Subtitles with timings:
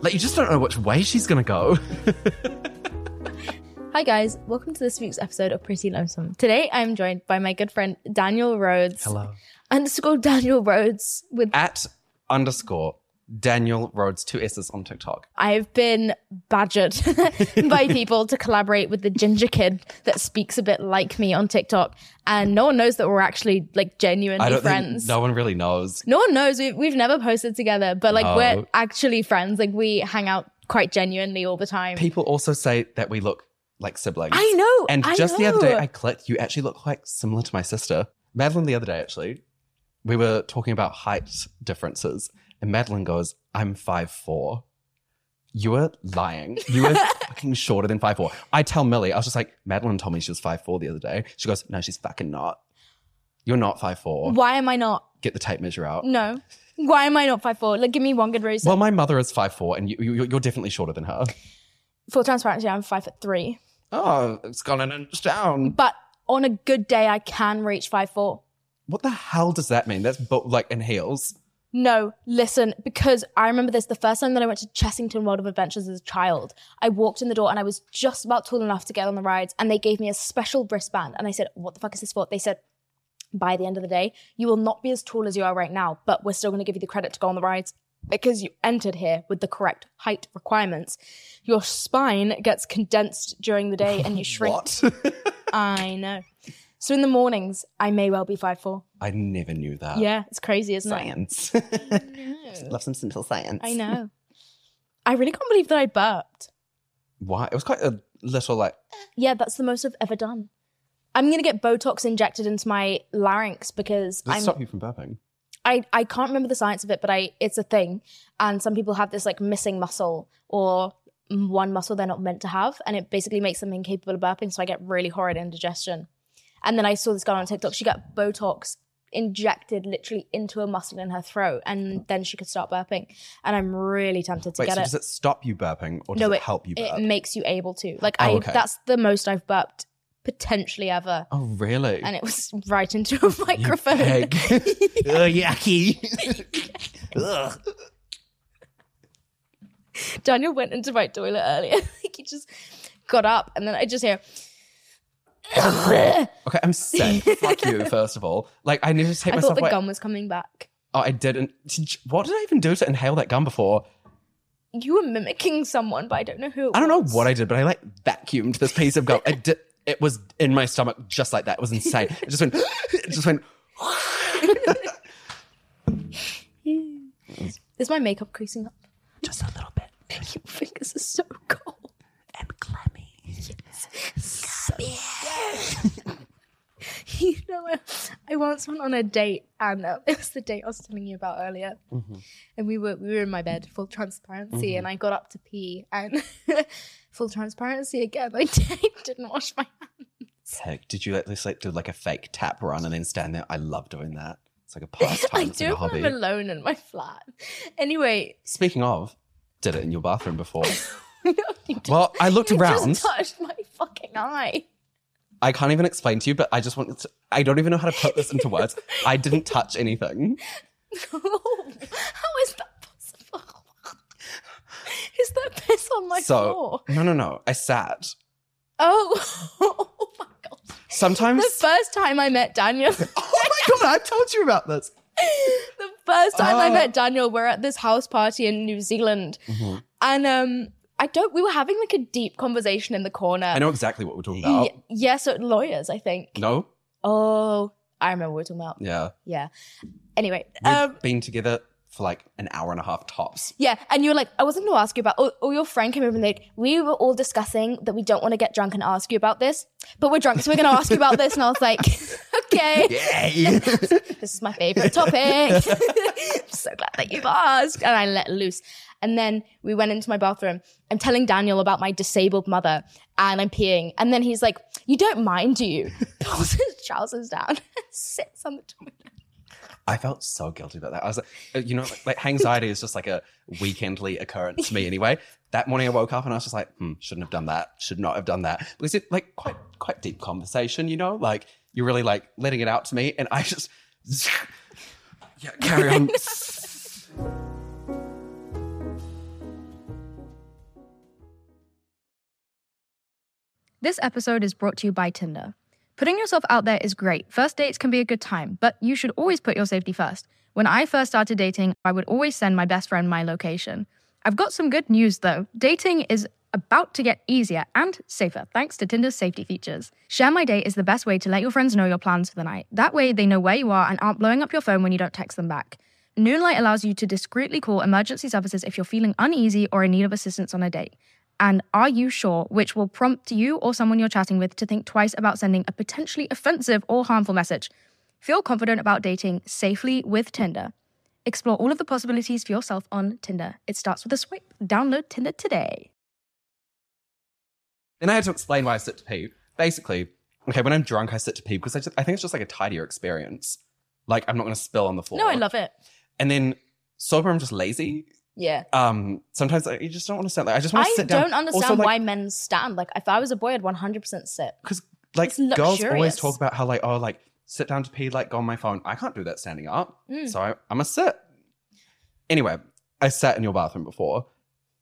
[0.00, 1.76] Like you just don't know which way she's gonna go.
[3.92, 6.34] Hi guys, welcome to this week's episode of Pretty Lonesome.
[6.36, 9.04] Today I'm joined by my good friend Daniel Rhodes.
[9.04, 9.32] Hello.
[9.70, 11.84] Underscore Daniel Rhodes with At
[12.30, 12.96] underscore
[13.38, 15.26] Daniel Rhodes two S's on TikTok.
[15.36, 16.14] I've been
[16.48, 16.96] badgered
[17.68, 21.46] by people to collaborate with the ginger kid that speaks a bit like me on
[21.48, 21.94] TikTok.
[22.26, 25.06] And no one knows that we're actually like I genuinely don't friends.
[25.06, 26.02] no one really knows.
[26.06, 26.58] No one knows.
[26.58, 28.36] We've, we've never posted together, but like No.
[28.36, 29.58] we're actually friends.
[29.58, 31.96] Like we hang out quite genuinely all the time.
[31.98, 33.44] People also say that we look
[33.80, 34.32] like siblings.
[34.36, 34.86] I know.
[34.88, 35.76] And I just the other day.
[35.76, 36.28] I clicked.
[36.28, 38.64] You actually look quite similar to my sister, Madeline.
[38.64, 39.42] The other day, actually,
[40.04, 41.30] we were talking about height
[41.62, 44.64] differences, and Madeline goes, "I'm five four.
[45.52, 46.58] You were lying.
[46.68, 48.30] You were fucking shorter than five four.
[48.52, 50.88] I tell Millie, I was just like, Madeline told me she was five four the
[50.88, 51.24] other day.
[51.36, 52.60] She goes, No, she's fucking not.
[53.44, 54.32] You're not five four.
[54.32, 55.04] Why am I not?
[55.22, 56.04] Get the tape measure out.
[56.04, 56.40] No.
[56.76, 57.78] Why am I not five four?
[57.78, 58.68] Like, give me one good reason.
[58.68, 61.24] Well, my mother is five four, and you, you, you're definitely shorter than her.
[62.10, 63.58] Full transparency, I'm five foot three.
[63.90, 65.70] Oh, it's gone an inch down.
[65.70, 65.94] But
[66.28, 68.42] on a good day, I can reach five four.
[68.86, 70.02] What the hell does that mean?
[70.02, 71.34] That's bo- like in heels.
[71.72, 75.38] No, listen, because I remember this the first time that I went to Chessington World
[75.38, 76.54] of Adventures as a child.
[76.80, 79.14] I walked in the door and I was just about tall enough to get on
[79.14, 81.14] the rides, and they gave me a special wristband.
[81.18, 82.26] And I said, What the fuck is this for?
[82.30, 82.58] They said,
[83.34, 85.54] By the end of the day, you will not be as tall as you are
[85.54, 87.42] right now, but we're still going to give you the credit to go on the
[87.42, 87.74] rides
[88.08, 90.96] because you entered here with the correct height requirements.
[91.42, 94.70] Your spine gets condensed during the day and you shrink.
[95.52, 96.22] I know.
[96.78, 98.84] So in the mornings, I may well be five four.
[99.00, 99.98] I never knew that.
[99.98, 101.32] Yeah, it's crazy, isn't it?
[101.32, 101.54] Science.
[102.70, 103.60] Love some simple science.
[103.64, 104.10] I know.
[105.04, 106.50] I really can't believe that I burped.
[107.18, 107.46] Why?
[107.46, 108.74] It was quite a little like.
[109.16, 110.50] Yeah, that's the most I've ever done.
[111.14, 114.80] I'm gonna get Botox injected into my larynx because Does it I'm stop you from
[114.80, 115.16] burping?
[115.64, 118.02] I, I can't remember the science of it, but I it's a thing.
[118.38, 120.92] And some people have this like missing muscle or
[121.28, 124.52] one muscle they're not meant to have, and it basically makes them incapable of burping.
[124.52, 126.06] So I get really horrid indigestion.
[126.64, 127.74] And then I saw this girl on TikTok.
[127.74, 128.76] She got Botox
[129.12, 133.06] injected literally into a muscle in her throat, and then she could start burping.
[133.44, 134.84] And I'm really tempted to Wait, get so it.
[134.84, 136.98] does it stop you burping or does no, it, help you burp?
[136.98, 137.96] It makes you able to.
[138.02, 138.52] Like Oh, I, okay.
[138.52, 139.86] that's the most I've burped
[140.24, 142.02] potentially ever, oh, really?
[142.02, 143.96] and it was right into a microphone.
[145.08, 145.96] Yucky.
[147.16, 147.60] Ugh.
[150.22, 151.76] Daniel went into my toilet earlier.
[151.76, 152.48] like he just
[153.06, 154.20] got up, and then I just hear.
[155.56, 157.22] I Okay, I'm sick.
[157.38, 158.48] Fuck you, first of all.
[158.64, 159.70] Like, I need to take thought myself thought the away.
[159.70, 160.68] gum was coming back.
[160.94, 161.52] Oh, I didn't.
[161.66, 163.84] Did you- What did I even do to inhale that gum before?
[164.72, 166.68] You were mimicking someone, but I don't know who.
[166.68, 167.14] It I don't know was.
[167.14, 169.20] what I did, but I like vacuumed this piece of gum.
[169.26, 169.58] I did.
[169.86, 171.58] It was in my stomach just like that.
[171.58, 172.08] It was insane.
[172.22, 172.54] It just went.
[172.92, 173.42] It just went.
[177.78, 178.74] Is my makeup creasing up?
[179.22, 179.84] Just a little bit.
[180.10, 181.92] Your fingers are so cold.
[182.38, 183.06] And clammy.
[187.18, 187.80] You know, I,
[188.30, 191.06] I once went on a date, and uh, it was the date I was telling
[191.06, 191.72] you about earlier.
[192.56, 195.38] And we were we were in my bed, full transparency, and I got up to
[195.40, 196.22] pee, and
[197.10, 198.30] full transparency again.
[198.34, 198.44] I
[199.04, 200.58] didn't wash my hands.
[200.60, 203.34] Heck, did you at least like do like a fake tap run and then stand
[203.34, 203.44] there?
[203.50, 204.38] I love doing that.
[204.64, 205.28] It's like a pastime.
[205.32, 205.98] I do like a when hobby.
[205.98, 207.22] I'm alone in my flat.
[207.76, 209.16] Anyway, Speaking of,
[209.62, 210.64] did it in your bathroom before?
[211.24, 211.34] no,
[211.88, 212.86] well, I looked You around.
[212.94, 214.66] just touched my fucking eye.
[215.42, 217.76] I can't even explain to you, but I just want to, I don't even know
[217.78, 218.76] how to put this into words.
[219.06, 220.38] I didn't touch anything.
[221.12, 221.18] How
[222.44, 223.64] is that possible?
[225.20, 226.80] Is that piss on my so floor?
[226.88, 227.42] no, no, no.
[227.46, 228.14] I sat.
[228.78, 230.58] Oh, oh my god!
[230.88, 231.42] Sometimes.
[231.42, 233.86] The first time I met Daniel, oh my god!
[233.86, 234.90] I've told you about this.
[235.78, 236.72] the first time I Oh.
[236.72, 239.76] met Daniel, we're at this house party in New Zealand, Mm-hmm.
[240.00, 241.32] and um, I don't.
[241.32, 243.46] We were having like a deep conversation in the corner.
[243.46, 244.60] I know exactly what we're talking about.
[244.62, 246.30] Y- yeah, so lawyers, I think.
[246.38, 246.66] No.
[247.04, 248.76] Oh, I remember what we're talking about.
[248.80, 249.10] Yeah.
[249.24, 249.48] Yeah.
[250.16, 253.54] Anyway, We've um, been together for like an hour and a half tops.
[253.56, 255.14] yeah, and you were like, I wasn't going to ask you about.
[255.18, 258.22] Oh, oh, your friend came over and they, we were all discussing that we don't
[258.22, 259.66] want to get drunk and ask you about this,
[259.98, 261.34] but we're drunk, so we're going to ask you about this.
[261.34, 261.80] And I was like,
[262.58, 262.86] okay,
[263.44, 263.58] Yay!
[264.20, 265.14] this is my favorite topic.
[265.16, 265.60] I'm
[266.48, 268.62] so glad that you've asked, and I let loose.
[269.00, 270.60] And then we went into my bathroom.
[270.90, 272.82] I'm telling Daniel about my disabled mother,
[273.16, 273.92] and I'm peeing.
[273.98, 275.90] And then he's like, "You don't mind, do you?"
[276.20, 277.60] Pulls his trousers down, and
[277.90, 278.94] sits on the toilet.
[279.88, 281.02] I felt so guilty about that.
[281.02, 283.22] I was like, uh, you know, like, like anxiety is just like a
[283.52, 285.16] weekendly occurrence to me anyway.
[285.52, 287.72] That morning I woke up and I was just like, hmm, shouldn't have done that.
[287.78, 288.68] Should not have done that.
[288.76, 291.16] Because it like quite quite deep conversation, you know?
[291.16, 293.14] Like you're really like letting it out to me.
[293.18, 293.70] And I just,
[295.40, 296.10] yeah, carry on.
[303.80, 305.54] This episode is brought to you by Tinder.
[305.94, 307.26] Putting yourself out there is great.
[307.32, 310.26] First dates can be a good time, but you should always put your safety first.
[310.54, 313.86] When I first started dating, I would always send my best friend my location.
[314.24, 315.46] I've got some good news though.
[315.56, 319.90] Dating is about to get easier and safer thanks to Tinder's safety features.
[320.08, 322.36] Share My Date is the best way to let your friends know your plans for
[322.36, 322.66] the night.
[322.72, 324.98] That way, they know where you are and aren't blowing up your phone when you
[324.98, 325.78] don't text them back.
[326.16, 330.02] Noonlight allows you to discreetly call emergency services if you're feeling uneasy or in need
[330.02, 330.96] of assistance on a date.
[331.38, 334.84] And Are You Sure, which will prompt you or someone you're chatting with to think
[334.84, 337.70] twice about sending a potentially offensive or harmful message.
[338.18, 340.72] Feel confident about dating safely with Tinder.
[341.24, 343.56] Explore all of the possibilities for yourself on Tinder.
[343.66, 344.52] It starts with a swipe.
[344.60, 345.90] Download Tinder today.
[348.00, 349.28] Then I had to explain why I sit to pee.
[349.56, 350.08] Basically,
[350.48, 352.32] okay, when I'm drunk, I sit to pee because I, just, I think it's just
[352.34, 353.58] like a tidier experience.
[354.06, 355.18] Like I'm not going to spill on the floor.
[355.18, 355.70] No, I love it.
[356.20, 356.54] And then
[356.96, 358.06] sober, I'm just lazy.
[358.36, 358.62] Yeah.
[358.72, 360.54] Um, sometimes I, you just don't want to stand there.
[360.54, 361.22] I just want to I sit down.
[361.22, 362.76] don't understand Also, like, why men stand.
[362.76, 364.52] Like, if I was a boy, I'd 100% sit.
[364.62, 364.80] because
[365.16, 366.16] like It's girls always luxurious.
[366.16, 368.80] talk about how like oh like sit down to pee like go on my phone.
[368.84, 370.28] I can't do that standing up, Mm.
[370.28, 371.16] so I, I'm a sit.
[372.30, 372.56] Anyway,
[373.00, 374.26] I sat in your bathroom before,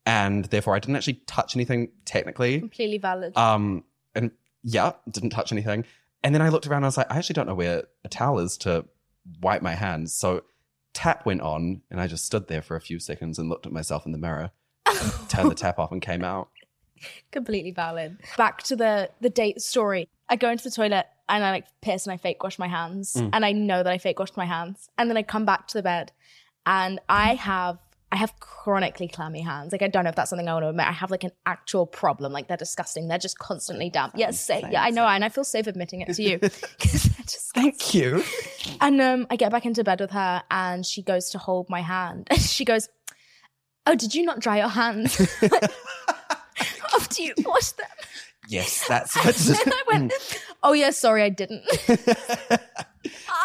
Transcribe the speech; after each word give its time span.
and 0.06 0.47
therefore 0.47 0.75
I 0.75 0.79
didn't 0.79 0.97
actually 0.97 1.20
touch 1.26 1.56
anything 1.56 1.91
technically. 2.05 2.61
Completely 2.61 2.99
valid. 2.99 3.37
Um, 3.37 3.85
and 4.14 4.31
yeah, 4.62 4.93
didn't 5.11 5.31
touch 5.31 5.53
anything. 5.53 5.85
And 6.23 6.35
then 6.35 6.41
I 6.41 6.49
looked 6.49 6.67
around 6.67 6.79
and 6.79 6.87
I 6.87 6.88
was 6.88 6.97
like, 6.97 7.11
I 7.11 7.19
actually 7.19 7.35
don't 7.35 7.47
know 7.47 7.55
where 7.55 7.85
a 8.05 8.08
towel 8.08 8.38
is 8.38 8.56
to 8.58 8.87
wipe 9.43 9.62
my 9.62 9.75
hands. 9.75 10.14
So 10.14 10.44
tap 10.97 11.26
went 11.26 11.43
on, 11.43 11.82
and 11.91 12.00
I 12.00 12.06
just 12.06 12.25
stood 12.25 12.49
there 12.49 12.62
for 12.62 12.75
a 12.75 12.81
few 12.81 12.99
seconds 12.99 13.38
and 13.38 13.50
looked 13.50 13.67
at 13.67 13.73
myself 13.73 14.06
in 14.06 14.12
the 14.12 14.19
mirror, 14.19 14.50
turned 15.29 15.50
the 15.50 15.55
tap 15.55 15.79
off, 15.79 15.93
and 15.93 16.00
came 16.00 16.25
out. 16.25 16.49
Completely 17.31 17.73
valid. 17.73 18.19
Back 18.38 18.62
to 18.64 18.76
the 18.76 19.11
the 19.20 19.29
date 19.29 19.61
story. 19.61 20.08
I 20.29 20.37
go 20.37 20.50
into 20.50 20.64
the 20.64 20.70
toilet 20.70 21.06
and 21.29 21.44
I 21.44 21.50
like 21.50 21.67
piss 21.82 22.06
and 22.06 22.14
I 22.14 22.17
fake 22.17 22.43
wash 22.43 22.58
my 22.58 22.69
hands. 22.69 23.14
Mm. 23.14 23.31
And 23.32 23.44
I 23.44 23.53
know 23.53 23.82
that 23.82 23.93
I 23.93 23.99
fake 23.99 24.19
washed 24.19 24.37
my 24.37 24.47
hands. 24.47 24.88
And 24.97 25.11
then 25.11 25.17
I 25.17 25.23
come 25.23 25.44
back 25.44 25.69
to 25.69 25.79
the 25.79 25.82
bed 25.82 26.12
and 26.64 26.99
I 27.08 27.35
have 27.35 27.79
I 28.12 28.17
have 28.17 28.38
chronically 28.38 29.08
clammy 29.08 29.41
hands. 29.43 29.73
Like 29.73 29.82
I 29.82 29.88
don't 29.88 30.05
know 30.05 30.11
if 30.11 30.17
that's 30.17 30.31
something 30.31 30.49
I 30.49 30.53
want 30.53 30.64
to 30.64 30.69
admit. 30.69 30.87
I 30.87 30.93
have 30.93 31.11
like 31.11 31.25
an 31.25 31.32
actual 31.44 31.87
problem. 31.87 32.32
Like 32.32 32.47
they're 32.47 32.56
disgusting. 32.56 33.08
They're 33.08 33.19
just 33.19 33.38
constantly 33.38 33.91
damp. 33.91 34.14
Yes, 34.17 34.41
say, 34.41 34.62
yeah, 34.70 34.82
I 34.82 34.91
know, 34.91 35.06
and 35.06 35.25
I 35.25 35.29
feel 35.29 35.44
safe 35.44 35.67
admitting 35.67 36.03
it 36.03 36.14
to 36.14 36.23
you. 36.23 36.38
just 36.79 37.53
Thank 37.55 37.94
you. 37.94 38.23
And 38.81 39.00
um, 39.00 39.26
I 39.31 39.37
get 39.37 39.50
back 39.50 39.67
into 39.67 39.82
bed 39.82 40.00
with 40.00 40.12
her, 40.12 40.43
and 40.50 40.87
she 40.87 41.03
goes 41.03 41.31
to 41.31 41.38
hold 41.38 41.69
my 41.69 41.81
hand, 41.81 42.29
and 42.31 42.41
she 42.41 42.64
goes, 42.64 42.88
"Oh, 43.87 43.94
did 43.94 44.14
you 44.14 44.25
not 44.25 44.41
dry 44.41 44.58
your 44.58 44.69
hands 44.69 45.20
after 46.94 47.23
you 47.23 47.35
washed 47.38 47.79
them?" 47.79 47.87
Yes, 48.49 48.87
that's 48.87 49.17
what. 49.17 49.67
And 49.67 49.75
I 49.75 49.82
went, 49.88 50.12
"Oh 50.62 50.75
yeah, 50.75 50.91
sorry, 50.91 51.23
I 51.23 51.31
didn't." 51.31 51.64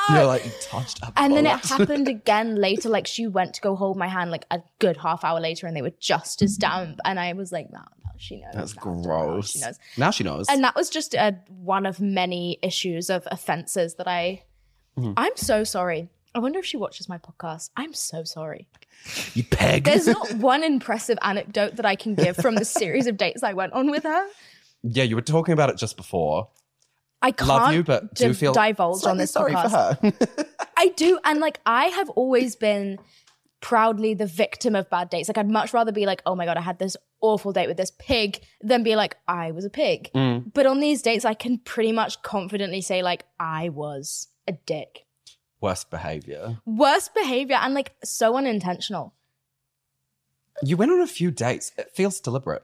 You're 0.09 0.25
like 0.25 0.43
touched 0.61 1.03
up. 1.03 1.13
And 1.15 1.33
then 1.33 1.45
it 1.45 1.65
happened 1.65 2.07
again 2.17 2.55
later. 2.55 2.89
Like 2.89 3.07
she 3.07 3.27
went 3.27 3.53
to 3.55 3.61
go 3.61 3.75
hold 3.75 3.97
my 3.97 4.07
hand, 4.07 4.31
like 4.31 4.45
a 4.51 4.61
good 4.79 4.97
half 4.97 5.23
hour 5.23 5.39
later, 5.39 5.67
and 5.67 5.75
they 5.75 5.81
were 5.81 5.93
just 5.99 6.41
as 6.41 6.57
damp. 6.57 6.99
And 7.05 7.19
I 7.19 7.33
was 7.33 7.51
like, 7.51 7.71
"No, 7.71 7.79
no, 7.79 8.11
she 8.17 8.41
knows." 8.41 8.53
That's 8.53 8.75
now, 8.75 8.93
now 8.93 9.01
gross. 9.01 9.51
She 9.51 9.59
knows. 9.59 9.79
Now 9.97 10.11
she 10.11 10.23
knows. 10.23 10.47
And 10.49 10.63
that 10.63 10.75
was 10.75 10.89
just 10.89 11.15
uh, 11.15 11.33
one 11.47 11.85
of 11.85 11.99
many 12.01 12.57
issues 12.61 13.09
of 13.09 13.27
offenses 13.31 13.95
that 13.95 14.07
I. 14.07 14.43
Mm-hmm. 14.97 15.13
I'm 15.17 15.37
so 15.37 15.63
sorry. 15.63 16.09
I 16.33 16.39
wonder 16.39 16.59
if 16.59 16.65
she 16.65 16.77
watches 16.77 17.09
my 17.09 17.17
podcast. 17.17 17.69
I'm 17.75 17.93
so 17.93 18.23
sorry. 18.23 18.67
you 19.33 19.43
peg. 19.43 19.83
There's 19.83 20.07
not 20.07 20.31
one 20.35 20.63
impressive 20.63 21.17
anecdote 21.21 21.75
that 21.75 21.85
I 21.85 21.95
can 21.95 22.15
give 22.15 22.37
from 22.37 22.55
the 22.55 22.65
series 22.65 23.07
of 23.07 23.17
dates 23.17 23.43
I 23.43 23.53
went 23.53 23.73
on 23.73 23.91
with 23.91 24.03
her. 24.03 24.27
yeah, 24.83 25.03
you 25.03 25.15
were 25.15 25.21
talking 25.21 25.53
about 25.53 25.69
it 25.69 25.77
just 25.77 25.97
before. 25.97 26.47
I 27.21 27.31
can't 27.31 27.47
Love 27.47 27.73
you, 27.73 27.83
but 27.83 28.13
do 28.15 28.27
div- 28.27 28.37
feel 28.37 28.53
divulge 28.53 29.03
on 29.05 29.17
this 29.17 29.31
sorry 29.31 29.53
podcast. 29.53 29.99
for 29.99 30.07
her. 30.07 30.45
I 30.77 30.89
do, 30.89 31.19
and 31.23 31.39
like 31.39 31.59
I 31.65 31.85
have 31.85 32.09
always 32.11 32.55
been 32.55 32.97
proudly 33.61 34.15
the 34.15 34.25
victim 34.25 34.75
of 34.75 34.89
bad 34.89 35.09
dates. 35.09 35.29
Like 35.29 35.37
I'd 35.37 35.49
much 35.49 35.73
rather 35.73 35.91
be 35.91 36.05
like, 36.05 36.21
oh 36.25 36.35
my 36.35 36.45
god, 36.45 36.57
I 36.57 36.61
had 36.61 36.79
this 36.79 36.97
awful 37.21 37.53
date 37.53 37.67
with 37.67 37.77
this 37.77 37.91
pig, 37.99 38.39
than 38.61 38.83
be 38.83 38.95
like, 38.95 39.17
I 39.27 39.51
was 39.51 39.63
a 39.63 39.69
pig. 39.69 40.09
Mm. 40.13 40.51
But 40.53 40.65
on 40.65 40.79
these 40.79 41.01
dates, 41.01 41.23
I 41.23 41.35
can 41.35 41.59
pretty 41.59 41.91
much 41.91 42.21
confidently 42.23 42.81
say 42.81 43.03
like, 43.03 43.23
I 43.39 43.69
was 43.69 44.27
a 44.47 44.53
dick. 44.53 45.05
Worst 45.61 45.91
behavior. 45.91 46.57
Worst 46.65 47.13
behavior 47.13 47.57
and 47.61 47.75
like 47.75 47.93
so 48.03 48.35
unintentional. 48.35 49.13
You 50.63 50.75
went 50.75 50.91
on 50.91 50.99
a 50.99 51.07
few 51.07 51.31
dates. 51.31 51.71
It 51.77 51.91
feels 51.93 52.19
deliberate. 52.19 52.63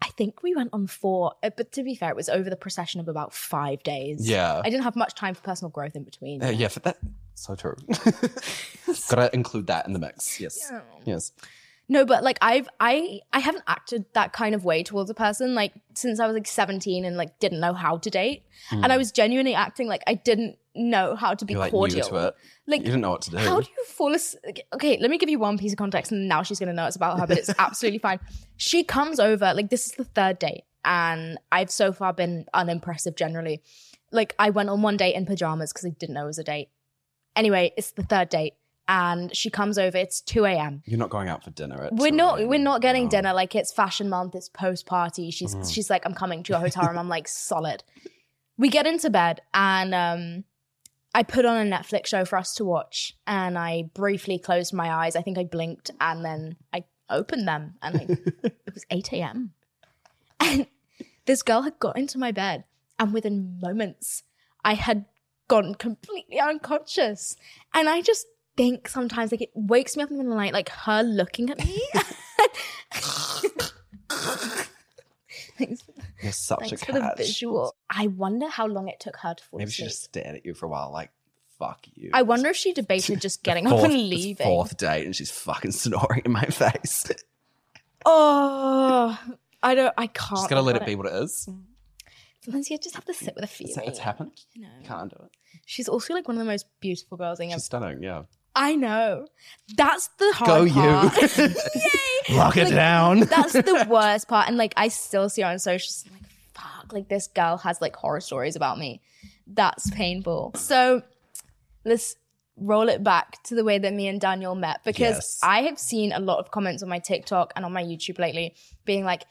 I 0.00 0.08
think 0.10 0.42
we 0.42 0.54
went 0.54 0.70
on 0.72 0.86
four, 0.86 1.34
uh, 1.42 1.50
but 1.56 1.72
to 1.72 1.82
be 1.82 1.94
fair, 1.94 2.10
it 2.10 2.16
was 2.16 2.28
over 2.28 2.48
the 2.48 2.56
procession 2.56 3.00
of 3.00 3.08
about 3.08 3.34
five 3.34 3.82
days. 3.82 4.28
Yeah. 4.28 4.60
I 4.64 4.70
didn't 4.70 4.84
have 4.84 4.96
much 4.96 5.14
time 5.14 5.34
for 5.34 5.42
personal 5.42 5.70
growth 5.70 5.96
in 5.96 6.04
between. 6.04 6.42
Uh, 6.42 6.50
yeah, 6.50 6.68
for 6.68 6.80
that. 6.80 6.98
So 7.34 7.54
true. 7.54 7.76
Gotta 9.08 9.30
include 9.32 9.66
that 9.68 9.86
in 9.86 9.92
the 9.92 9.98
mix. 9.98 10.40
Yes. 10.40 10.58
Yeah. 10.70 10.80
Yes. 11.04 11.32
No, 11.88 12.04
but 12.04 12.22
like 12.22 12.36
I've 12.42 12.68
I 12.80 13.20
I 13.32 13.38
haven't 13.38 13.64
acted 13.66 14.04
that 14.12 14.32
kind 14.32 14.54
of 14.54 14.64
way 14.64 14.82
towards 14.82 15.08
a 15.08 15.14
person 15.14 15.54
like 15.54 15.72
since 15.94 16.20
I 16.20 16.26
was 16.26 16.34
like 16.34 16.46
17 16.46 17.04
and 17.04 17.16
like 17.16 17.38
didn't 17.38 17.60
know 17.60 17.72
how 17.72 17.96
to 17.96 18.10
date. 18.10 18.42
And 18.70 18.92
I 18.92 18.98
was 18.98 19.10
genuinely 19.10 19.54
acting 19.54 19.88
like 19.88 20.02
I 20.06 20.14
didn't 20.14 20.58
know 20.78 21.14
how 21.16 21.34
to 21.34 21.44
be 21.44 21.52
You're 21.54 21.60
like 21.60 21.70
cordial. 21.72 22.00
new 22.10 22.18
to 22.18 22.28
it. 22.28 22.34
Like 22.66 22.80
You 22.80 22.86
didn't 22.86 23.00
know 23.02 23.10
what 23.10 23.22
to 23.22 23.30
do. 23.30 23.36
how 23.38 23.60
do 23.60 23.68
you 23.76 23.84
fall 23.84 24.14
asleep? 24.14 24.58
Okay, 24.74 24.98
let 25.00 25.10
me 25.10 25.18
give 25.18 25.28
you 25.28 25.38
one 25.38 25.58
piece 25.58 25.72
of 25.72 25.78
context 25.78 26.12
and 26.12 26.28
now 26.28 26.42
she's 26.42 26.58
going 26.58 26.68
to 26.68 26.72
know 26.74 26.86
it's 26.86 26.96
about 26.96 27.18
her, 27.18 27.26
but 27.26 27.38
it's 27.38 27.50
absolutely 27.58 27.98
fine. 27.98 28.20
She 28.56 28.84
comes 28.84 29.18
over, 29.20 29.52
like 29.54 29.70
this 29.70 29.86
is 29.86 29.92
the 29.92 30.04
third 30.04 30.38
date 30.38 30.62
and 30.84 31.38
I've 31.52 31.70
so 31.70 31.92
far 31.92 32.12
been 32.12 32.46
unimpressive 32.54 33.16
generally. 33.16 33.62
Like 34.12 34.34
I 34.38 34.50
went 34.50 34.70
on 34.70 34.82
one 34.82 34.96
date 34.96 35.14
in 35.14 35.26
pajamas 35.26 35.72
because 35.72 35.84
I 35.86 35.90
didn't 35.90 36.14
know 36.14 36.24
it 36.24 36.26
was 36.26 36.38
a 36.38 36.44
date. 36.44 36.68
Anyway, 37.36 37.72
it's 37.76 37.90
the 37.92 38.02
third 38.02 38.28
date 38.30 38.54
and 38.88 39.36
she 39.36 39.50
comes 39.50 39.76
over. 39.78 39.98
It's 39.98 40.20
2 40.22 40.46
a.m. 40.46 40.82
You're 40.86 40.98
not 40.98 41.10
going 41.10 41.28
out 41.28 41.44
for 41.44 41.50
dinner. 41.50 41.84
At 41.84 41.94
We're 41.94 42.10
not 42.10 42.46
we're 42.48 42.58
not 42.58 42.80
getting 42.80 43.04
No. 43.04 43.10
dinner. 43.10 43.32
Like 43.34 43.54
it's 43.54 43.70
fashion 43.72 44.08
month, 44.08 44.34
it's 44.34 44.48
post 44.48 44.86
party. 44.86 45.30
She's 45.30 45.54
Mm-hmm. 45.54 45.68
she's 45.68 45.90
like, 45.90 46.06
I'm 46.06 46.14
coming 46.14 46.42
to 46.44 46.52
your 46.54 46.60
hotel 46.60 46.86
room. 46.88 46.98
I'm 46.98 47.08
like, 47.08 47.28
solid. 47.28 47.84
We 48.56 48.70
get 48.70 48.86
into 48.86 49.10
bed 49.10 49.40
and 49.54 49.94
um 49.94 50.44
I 51.18 51.24
put 51.24 51.44
on 51.44 51.56
a 51.56 51.68
Netflix 51.68 52.06
show 52.06 52.24
for 52.24 52.38
us 52.38 52.54
to 52.54 52.64
watch 52.64 53.12
and 53.26 53.58
I 53.58 53.90
briefly 53.92 54.38
closed 54.38 54.72
my 54.72 54.88
eyes. 54.88 55.16
I 55.16 55.22
think 55.22 55.36
I 55.36 55.42
blinked 55.42 55.90
and 56.00 56.24
then 56.24 56.54
I 56.72 56.84
opened 57.10 57.48
them 57.48 57.74
and 57.82 57.96
I, 57.96 58.06
it 58.44 58.72
was 58.72 58.86
8 58.88 59.12
a.m. 59.14 59.50
And 60.38 60.68
this 61.26 61.42
girl 61.42 61.62
had 61.62 61.80
got 61.80 61.98
into 61.98 62.18
my 62.18 62.30
bed 62.30 62.62
and 63.00 63.12
within 63.12 63.58
moments 63.60 64.22
I 64.64 64.74
had 64.74 65.06
gone 65.48 65.74
completely 65.74 66.38
unconscious. 66.38 67.34
And 67.74 67.88
I 67.88 68.00
just 68.00 68.28
think 68.56 68.86
sometimes 68.88 69.32
like 69.32 69.42
it 69.42 69.50
wakes 69.56 69.96
me 69.96 70.04
up 70.04 70.12
in 70.12 70.18
the 70.18 70.22
night, 70.22 70.52
like 70.52 70.68
her 70.68 71.02
looking 71.02 71.50
at 71.50 71.58
me. 71.58 71.82
You're 76.22 76.32
such 76.32 76.60
thanks 76.60 76.82
a 76.82 76.86
for 76.86 76.92
the 76.92 77.14
visual. 77.16 77.74
I 77.88 78.08
wonder 78.08 78.48
how 78.48 78.66
long 78.66 78.88
it 78.88 79.00
took 79.00 79.16
her 79.18 79.34
to 79.34 79.44
fall 79.44 79.58
Maybe 79.58 79.70
she 79.70 79.82
asleep. 79.82 79.90
just 79.90 80.04
stared 80.04 80.36
at 80.36 80.44
you 80.46 80.54
for 80.54 80.66
a 80.66 80.68
while, 80.68 80.90
like, 80.92 81.10
fuck 81.58 81.86
you. 81.94 82.10
I 82.12 82.22
wonder 82.22 82.48
if 82.50 82.56
she 82.56 82.72
debated 82.72 83.20
just 83.20 83.42
getting 83.44 83.68
Fourth, 83.68 83.84
up 83.84 83.90
and 83.90 84.08
leaving. 84.08 84.44
Fourth 84.46 84.76
date, 84.76 85.04
and 85.06 85.14
she's 85.14 85.30
fucking 85.30 85.72
snoring 85.82 86.22
in 86.24 86.32
my 86.32 86.44
face. 86.44 87.04
Oh, 88.04 89.18
I 89.62 89.74
don't. 89.74 89.94
I 89.98 90.06
can't. 90.06 90.30
just 90.38 90.48
gotta 90.50 90.62
let 90.62 90.76
it 90.76 90.86
be 90.86 90.94
what 90.94 91.06
it 91.06 91.14
is. 91.22 91.48
Sometimes 92.42 92.70
you 92.70 92.78
just 92.78 92.94
have 92.94 93.04
to 93.04 93.14
sit 93.14 93.34
with 93.34 93.44
a 93.44 93.48
feeling. 93.48 93.74
it's 93.86 93.98
happened. 93.98 94.32
You 94.54 94.62
know. 94.62 94.68
Can't 94.84 95.10
do 95.10 95.22
it. 95.24 95.30
She's 95.66 95.88
also 95.88 96.14
like 96.14 96.26
one 96.28 96.36
of 96.36 96.38
the 96.38 96.50
most 96.50 96.66
beautiful 96.80 97.18
girls 97.18 97.40
I 97.40 97.48
She's 97.48 97.64
stunning. 97.64 98.02
Yeah. 98.02 98.22
I 98.60 98.74
know. 98.74 99.26
That's 99.76 100.08
the 100.18 100.32
hard 100.34 100.46
Go 100.48 100.64
you. 100.64 100.72
part. 100.72 101.38
Yay! 101.38 102.36
Lock 102.36 102.56
it 102.56 102.64
Like, 102.64 102.74
down. 102.74 103.20
That's 103.34 103.52
the 103.52 103.86
worst 103.88 104.26
part. 104.28 104.48
And 104.48 104.56
like, 104.56 104.74
I 104.76 104.88
still 104.88 105.28
see 105.28 105.42
her 105.42 105.48
on 105.48 105.58
socials. 105.58 106.04
I'm 106.06 106.12
like, 106.14 106.22
fuck, 106.54 106.92
like 106.92 107.08
this 107.08 107.28
girl 107.28 107.56
has 107.58 107.80
like 107.80 107.94
horror 107.96 108.20
stories 108.20 108.56
about 108.56 108.78
me. 108.78 109.00
That's 109.46 109.90
painful. 109.90 110.52
So 110.56 111.02
let's 111.84 112.16
roll 112.56 112.88
it 112.88 113.04
back 113.04 113.40
to 113.44 113.54
the 113.54 113.62
way 113.64 113.78
that 113.78 113.94
me 113.94 114.08
and 114.08 114.20
Daniel 114.20 114.54
met 114.56 114.80
because 114.84 115.16
Yes. 115.16 115.40
I 115.42 115.62
have 115.62 115.78
seen 115.78 116.12
a 116.12 116.18
lot 116.18 116.38
of 116.40 116.50
comments 116.50 116.82
on 116.82 116.88
my 116.88 116.98
TikTok 116.98 117.52
and 117.54 117.64
on 117.64 117.72
my 117.72 117.82
YouTube 117.84 118.18
lately 118.18 118.56
being 118.84 119.04
like, 119.04 119.24